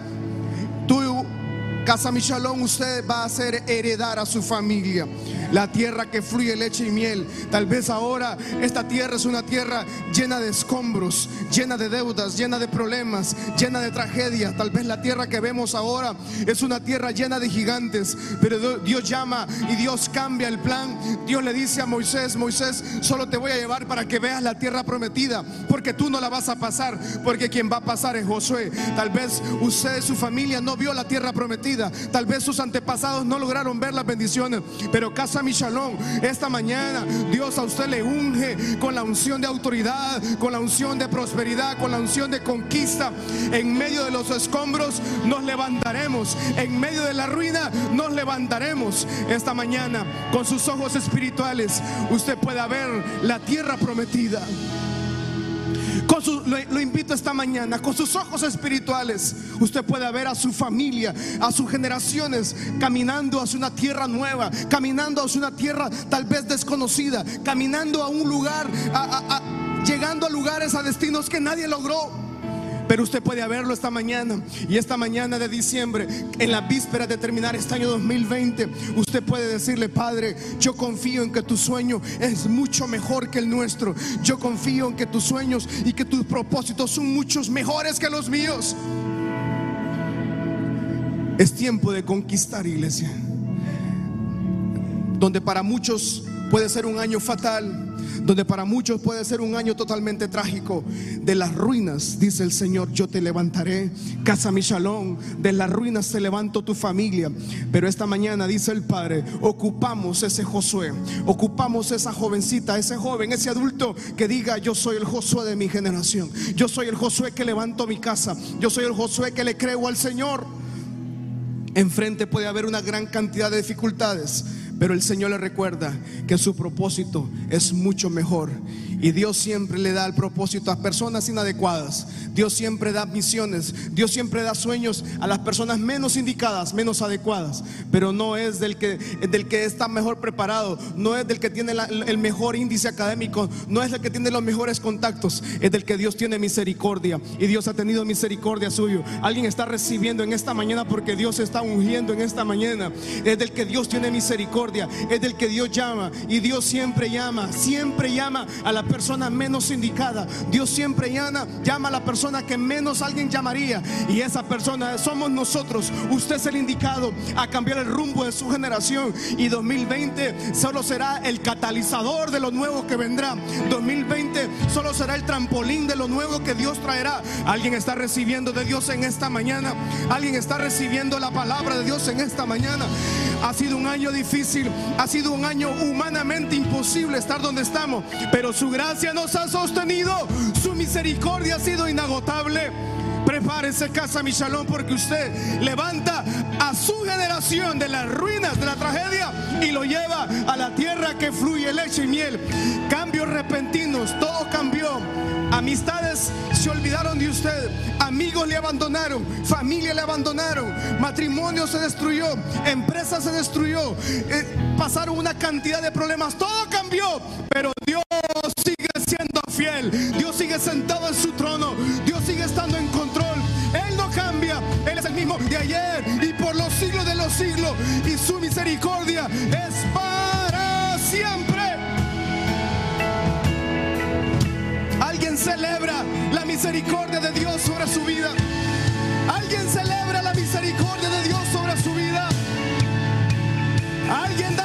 Casa 1.86 2.10
Michalón, 2.10 2.62
usted 2.62 3.06
va 3.08 3.22
a 3.22 3.26
hacer 3.26 3.62
heredar 3.68 4.18
a 4.18 4.26
su 4.26 4.42
familia 4.42 5.06
la 5.52 5.70
tierra 5.70 6.10
que 6.10 6.22
fluye 6.22 6.56
leche 6.56 6.86
y 6.86 6.90
miel. 6.90 7.26
Tal 7.50 7.66
vez 7.66 7.90
ahora 7.90 8.36
esta 8.60 8.86
tierra 8.86 9.16
es 9.16 9.24
una 9.24 9.42
tierra 9.42 9.84
llena 10.12 10.40
de 10.40 10.48
escombros, 10.48 11.28
llena 11.52 11.76
de 11.76 11.88
deudas, 11.88 12.36
llena 12.36 12.58
de 12.58 12.68
problemas, 12.68 13.36
llena 13.56 13.80
de 13.80 13.90
tragedias. 13.90 14.56
Tal 14.56 14.70
vez 14.70 14.86
la 14.86 15.00
tierra 15.00 15.26
que 15.26 15.40
vemos 15.40 15.74
ahora 15.74 16.14
es 16.46 16.62
una 16.62 16.80
tierra 16.80 17.10
llena 17.10 17.38
de 17.38 17.48
gigantes, 17.48 18.16
pero 18.40 18.78
Dios 18.78 19.08
llama 19.08 19.46
y 19.70 19.76
Dios 19.76 20.10
cambia 20.12 20.48
el 20.48 20.58
plan. 20.58 20.98
Dios 21.26 21.42
le 21.42 21.52
dice 21.52 21.82
a 21.82 21.86
Moisés, 21.86 22.36
Moisés, 22.36 22.82
solo 23.00 23.28
te 23.28 23.36
voy 23.36 23.52
a 23.52 23.56
llevar 23.56 23.86
para 23.86 24.06
que 24.06 24.18
veas 24.18 24.42
la 24.42 24.58
tierra 24.58 24.84
prometida, 24.84 25.44
porque 25.68 25.92
tú 25.92 26.10
no 26.10 26.20
la 26.20 26.28
vas 26.28 26.48
a 26.48 26.56
pasar, 26.56 26.98
porque 27.24 27.48
quien 27.48 27.70
va 27.70 27.78
a 27.78 27.84
pasar 27.84 28.16
es 28.16 28.26
Josué. 28.26 28.70
Tal 28.96 29.10
vez 29.10 29.42
usted, 29.60 30.02
su 30.02 30.14
familia 30.14 30.60
no 30.60 30.76
vio 30.76 30.92
la 30.92 31.06
tierra 31.06 31.32
prometida, 31.32 31.75
tal 32.10 32.26
vez 32.26 32.42
sus 32.42 32.60
antepasados 32.60 33.24
no 33.24 33.38
lograron 33.38 33.78
ver 33.78 33.94
las 33.94 34.06
bendiciones, 34.06 34.62
pero 34.92 35.12
casa 35.14 35.42
mi 35.42 35.52
shalom. 35.52 35.96
Esta 36.22 36.48
mañana 36.48 37.04
Dios 37.30 37.58
a 37.58 37.62
usted 37.62 37.86
le 37.86 38.02
unge 38.02 38.78
con 38.78 38.94
la 38.94 39.02
unción 39.02 39.40
de 39.40 39.46
autoridad, 39.46 40.22
con 40.38 40.52
la 40.52 40.60
unción 40.60 40.98
de 40.98 41.08
prosperidad, 41.08 41.78
con 41.78 41.90
la 41.90 41.98
unción 41.98 42.30
de 42.30 42.42
conquista. 42.42 43.12
En 43.52 43.76
medio 43.76 44.04
de 44.04 44.10
los 44.10 44.30
escombros 44.30 45.00
nos 45.24 45.44
levantaremos. 45.44 46.36
En 46.56 46.78
medio 46.78 47.02
de 47.02 47.14
la 47.14 47.26
ruina 47.26 47.70
nos 47.92 48.12
levantaremos. 48.12 49.06
Esta 49.28 49.54
mañana 49.54 50.04
con 50.32 50.44
sus 50.44 50.68
ojos 50.68 50.96
espirituales 50.96 51.82
usted 52.10 52.36
pueda 52.38 52.66
ver 52.66 52.88
la 53.22 53.38
tierra 53.38 53.76
prometida 53.76 54.42
lo, 56.46 56.80
invito 56.80 57.14
esta 57.14 57.32
mañana, 57.32 57.80
con 57.80 57.94
sus 57.94 58.14
ojos 58.16 58.42
espirituales, 58.42 59.34
usted 59.60 59.84
puede 59.84 60.10
ver 60.12 60.26
a 60.26 60.34
su 60.34 60.52
familia, 60.52 61.14
a 61.40 61.52
sus 61.52 61.70
generaciones, 61.70 62.54
caminando 62.78 63.40
hacia 63.40 63.58
una 63.58 63.74
tierra 63.74 64.06
nueva, 64.06 64.50
caminando 64.68 65.24
hacia 65.24 65.38
una 65.38 65.50
tierra 65.54 65.90
tal 66.08 66.24
vez 66.24 66.46
desconocida, 66.48 67.24
caminando 67.44 68.02
a 68.02 68.08
un 68.08 68.28
lugar, 68.28 68.68
llegando 69.84 70.26
a 70.26 70.30
lugares, 70.30 70.74
a 70.74 70.82
destinos 70.82 71.28
que 71.28 71.40
nadie 71.40 71.68
logró. 71.68 72.25
Pero 72.96 73.04
usted 73.04 73.22
puede 73.22 73.46
verlo 73.46 73.74
esta 73.74 73.90
mañana 73.90 74.42
y 74.70 74.78
esta 74.78 74.96
mañana 74.96 75.38
de 75.38 75.50
diciembre, 75.50 76.08
en 76.38 76.50
la 76.50 76.62
víspera 76.62 77.06
de 77.06 77.18
terminar 77.18 77.54
este 77.54 77.74
año 77.74 77.90
2020, 77.90 78.70
usted 78.96 79.22
puede 79.22 79.48
decirle, 79.48 79.90
Padre, 79.90 80.34
yo 80.58 80.74
confío 80.74 81.22
en 81.22 81.30
que 81.30 81.42
tu 81.42 81.58
sueño 81.58 82.00
es 82.20 82.46
mucho 82.46 82.88
mejor 82.88 83.28
que 83.28 83.38
el 83.38 83.50
nuestro. 83.50 83.94
Yo 84.22 84.38
confío 84.38 84.88
en 84.88 84.96
que 84.96 85.04
tus 85.04 85.24
sueños 85.24 85.68
y 85.84 85.92
que 85.92 86.06
tus 86.06 86.24
propósitos 86.24 86.90
son 86.90 87.14
muchos 87.14 87.50
mejores 87.50 87.98
que 87.98 88.08
los 88.08 88.30
míos. 88.30 88.74
Es 91.36 91.52
tiempo 91.52 91.92
de 91.92 92.02
conquistar, 92.02 92.66
iglesia. 92.66 93.10
Donde 95.18 95.42
para 95.42 95.62
muchos 95.62 96.24
puede 96.50 96.70
ser 96.70 96.86
un 96.86 96.98
año 96.98 97.20
fatal 97.20 97.85
donde 98.22 98.44
para 98.44 98.64
muchos 98.64 99.00
puede 99.00 99.24
ser 99.24 99.40
un 99.40 99.54
año 99.54 99.76
totalmente 99.76 100.28
trágico. 100.28 100.84
De 101.20 101.34
las 101.34 101.54
ruinas, 101.54 102.18
dice 102.18 102.42
el 102.42 102.52
Señor, 102.52 102.92
yo 102.92 103.08
te 103.08 103.20
levantaré. 103.20 103.90
Casa 104.24 104.50
mi 104.50 104.60
shalom, 104.60 105.16
de 105.38 105.52
las 105.52 105.70
ruinas 105.70 106.10
te 106.10 106.20
levanto 106.20 106.62
tu 106.62 106.74
familia. 106.74 107.30
Pero 107.72 107.88
esta 107.88 108.06
mañana, 108.06 108.46
dice 108.46 108.72
el 108.72 108.82
Padre, 108.82 109.24
ocupamos 109.40 110.22
ese 110.22 110.44
Josué, 110.44 110.92
ocupamos 111.26 111.90
esa 111.92 112.12
jovencita, 112.12 112.78
ese 112.78 112.96
joven, 112.96 113.32
ese 113.32 113.50
adulto 113.50 113.94
que 114.16 114.28
diga, 114.28 114.58
yo 114.58 114.74
soy 114.74 114.96
el 114.96 115.04
Josué 115.04 115.44
de 115.44 115.56
mi 115.56 115.68
generación. 115.68 116.30
Yo 116.54 116.68
soy 116.68 116.88
el 116.88 116.94
Josué 116.94 117.32
que 117.32 117.44
levanto 117.44 117.86
mi 117.86 117.98
casa. 117.98 118.36
Yo 118.60 118.70
soy 118.70 118.84
el 118.84 118.92
Josué 118.92 119.32
que 119.32 119.44
le 119.44 119.56
creo 119.56 119.88
al 119.88 119.96
Señor. 119.96 120.46
Enfrente 121.74 122.26
puede 122.26 122.46
haber 122.46 122.64
una 122.64 122.80
gran 122.80 123.06
cantidad 123.06 123.50
de 123.50 123.58
dificultades 123.58 124.44
pero 124.78 124.94
el 124.94 125.02
Señor 125.02 125.30
le 125.30 125.38
recuerda 125.38 125.96
que 126.26 126.38
su 126.38 126.54
propósito 126.54 127.28
es 127.50 127.72
mucho 127.72 128.10
mejor 128.10 128.50
Y 129.00 129.12
Dios 129.12 129.36
siempre 129.36 129.78
le 129.78 129.92
da 129.92 130.06
el 130.06 130.14
propósito 130.14 130.70
a 130.70 130.76
personas 130.76 131.28
inadecuadas. 131.28 132.06
Dios 132.34 132.52
siempre 132.52 132.92
da 132.92 133.06
misiones. 133.06 133.94
Dios 133.94 134.10
siempre 134.10 134.42
da 134.42 134.54
sueños 134.54 135.04
a 135.20 135.26
las 135.26 135.40
personas 135.40 135.78
menos 135.78 136.16
indicadas, 136.16 136.74
menos 136.74 137.02
adecuadas. 137.02 137.64
Pero 137.90 138.12
no 138.12 138.36
es 138.36 138.60
del 138.60 138.76
que, 138.76 138.96
del 138.96 139.48
que 139.48 139.64
está 139.64 139.88
mejor 139.88 140.20
preparado. 140.20 140.78
No 140.96 141.16
es 141.16 141.26
del 141.26 141.40
que 141.40 141.50
tiene 141.50 141.72
el 142.06 142.18
mejor 142.18 142.56
índice 142.56 142.88
académico. 142.88 143.48
No 143.68 143.82
es 143.82 143.92
el 143.92 144.00
que 144.00 144.10
tiene 144.10 144.30
los 144.30 144.42
mejores 144.42 144.80
contactos. 144.80 145.42
Es 145.60 145.70
del 145.70 145.84
que 145.84 145.96
Dios 145.96 146.16
tiene 146.16 146.38
misericordia. 146.38 147.20
Y 147.38 147.46
Dios 147.46 147.68
ha 147.68 147.74
tenido 147.74 148.04
misericordia 148.04 148.70
suyo. 148.70 149.02
Alguien 149.22 149.46
está 149.46 149.64
recibiendo 149.64 150.22
en 150.22 150.32
esta 150.32 150.54
mañana 150.54 150.86
porque 150.86 151.16
Dios 151.16 151.38
está 151.38 151.62
ungiendo 151.62 152.12
en 152.12 152.20
esta 152.20 152.44
mañana. 152.44 152.92
Es 153.24 153.38
del 153.38 153.52
que 153.52 153.64
Dios 153.66 153.88
tiene 153.88 154.10
misericordia. 154.10 154.88
Es 155.10 155.20
del 155.20 155.36
que 155.36 155.48
Dios 155.48 155.70
llama. 155.70 156.10
Y 156.28 156.40
Dios 156.40 156.64
siempre 156.64 157.10
llama. 157.10 157.52
Siempre 157.52 158.12
llama 158.12 158.46
a 158.64 158.72
la 158.72 158.85
persona 158.86 159.30
menos 159.30 159.70
indicada. 159.70 160.26
Dios 160.50 160.70
siempre 160.70 161.12
llama, 161.12 161.46
llama 161.62 161.88
a 161.88 161.92
la 161.92 162.04
persona 162.04 162.46
que 162.46 162.56
menos 162.56 163.02
alguien 163.02 163.30
llamaría. 163.30 163.82
Y 164.08 164.20
esa 164.20 164.42
persona 164.42 164.98
somos 164.98 165.30
nosotros. 165.30 165.92
Usted 166.10 166.36
es 166.36 166.46
el 166.46 166.56
indicado 166.56 167.12
a 167.36 167.46
cambiar 167.48 167.78
el 167.78 167.86
rumbo 167.86 168.24
de 168.24 168.32
su 168.32 168.50
generación. 168.50 169.12
Y 169.36 169.48
2020 169.48 170.54
solo 170.54 170.82
será 170.82 171.18
el 171.24 171.40
catalizador 171.40 172.30
de 172.30 172.40
lo 172.40 172.50
nuevo 172.50 172.86
que 172.86 172.96
vendrá. 172.96 173.36
2020 173.70 174.48
solo 174.72 174.94
será 174.94 175.14
el 175.14 175.24
trampolín 175.24 175.86
de 175.86 175.96
lo 175.96 176.08
nuevo 176.08 176.42
que 176.42 176.54
Dios 176.54 176.78
traerá. 176.80 177.22
Alguien 177.46 177.74
está 177.74 177.94
recibiendo 177.94 178.52
de 178.52 178.64
Dios 178.64 178.88
en 178.88 179.04
esta 179.04 179.28
mañana. 179.28 179.74
Alguien 180.10 180.34
está 180.34 180.58
recibiendo 180.58 181.18
la 181.18 181.30
palabra 181.30 181.78
de 181.78 181.84
Dios 181.84 182.08
en 182.08 182.20
esta 182.20 182.46
mañana. 182.46 182.86
Ha 183.42 183.52
sido 183.52 183.76
un 183.76 183.86
año 183.86 184.12
difícil. 184.12 184.70
Ha 184.98 185.06
sido 185.06 185.32
un 185.32 185.44
año 185.44 185.70
humanamente 185.70 186.56
imposible 186.56 187.18
estar 187.18 187.40
donde 187.40 187.62
estamos. 187.62 188.04
Pero 188.32 188.52
su 188.52 188.70
gracia 188.76 189.14
nos 189.14 189.34
ha 189.34 189.48
sostenido, 189.48 190.28
su 190.62 190.74
misericordia 190.74 191.56
ha 191.56 191.58
sido 191.58 191.88
inagotable. 191.88 192.70
Prepárese 193.24 193.88
casa 193.88 194.22
Michalón 194.22 194.66
porque 194.66 194.92
usted 194.92 195.62
levanta 195.62 196.22
a 196.60 196.74
su 196.74 197.00
generación 197.00 197.78
de 197.78 197.88
las 197.88 198.06
ruinas 198.06 198.60
de 198.60 198.66
la 198.66 198.74
tragedia 198.76 199.32
y 199.62 199.70
lo 199.70 199.82
lleva 199.84 200.28
a 200.46 200.56
la 200.58 200.74
tierra 200.74 201.14
que 201.18 201.32
fluye 201.32 201.72
leche 201.72 202.04
y 202.04 202.06
miel. 202.06 202.38
Cambios 202.90 203.26
repentinos, 203.30 204.14
todo 204.20 204.46
cambió. 204.50 205.00
Amistades 205.52 206.30
se 206.52 206.68
olvidaron 206.68 207.18
de 207.18 207.30
usted, 207.30 207.70
amigos 208.00 208.46
le 208.46 208.56
abandonaron, 208.56 209.24
familia 209.46 209.94
le 209.94 210.02
abandonaron, 210.02 211.00
matrimonio 211.00 211.66
se 211.66 211.78
destruyó, 211.78 212.26
empresa 212.66 213.20
se 213.20 213.30
destruyó, 213.30 213.96
eh, 214.28 214.74
pasaron 214.76 215.16
una 215.16 215.34
cantidad 215.34 215.80
de 215.80 215.92
problemas, 215.92 216.36
todo 216.36 216.68
cambió, 216.68 217.22
pero 217.48 217.72
Dios 217.86 218.02
sigue 218.66 218.88
siendo 219.06 219.40
fiel, 219.48 219.90
Dios 220.18 220.34
sigue 220.34 220.58
sentado 220.58 221.06
en 221.06 221.14
su 221.14 221.30
trono, 221.32 221.74
Dios 222.04 222.20
sigue 222.24 222.42
estando 222.42 222.76
en 222.76 222.88
control, 222.88 223.36
Él 223.72 223.96
no 223.96 224.10
cambia, 224.10 224.60
Él 224.90 224.98
es 224.98 225.04
el 225.04 225.12
mismo 225.12 225.38
de 225.38 225.56
ayer 225.56 226.04
y 226.20 226.32
por 226.32 226.56
los 226.56 226.72
siglos 226.72 227.06
de 227.06 227.14
los 227.14 227.32
siglos 227.32 227.74
y 228.04 228.18
su 228.18 228.40
misericordia 228.40 229.26
es 229.26 229.74
para 229.94 230.98
siempre. 230.98 231.62
Alguien 235.00 235.38
celebra 235.38 236.02
la 236.32 236.44
misericordia 236.44 237.20
de 237.20 237.30
Dios 237.38 237.62
sobre 237.62 237.86
su 237.86 238.04
vida. 238.04 238.30
Alguien 239.32 239.68
celebra 239.68 240.22
la 240.22 240.34
misericordia 240.34 241.08
de 241.08 241.22
Dios 241.28 241.40
sobre 241.52 241.80
su 241.80 241.94
vida. 241.94 242.28
Alguien 244.10 244.55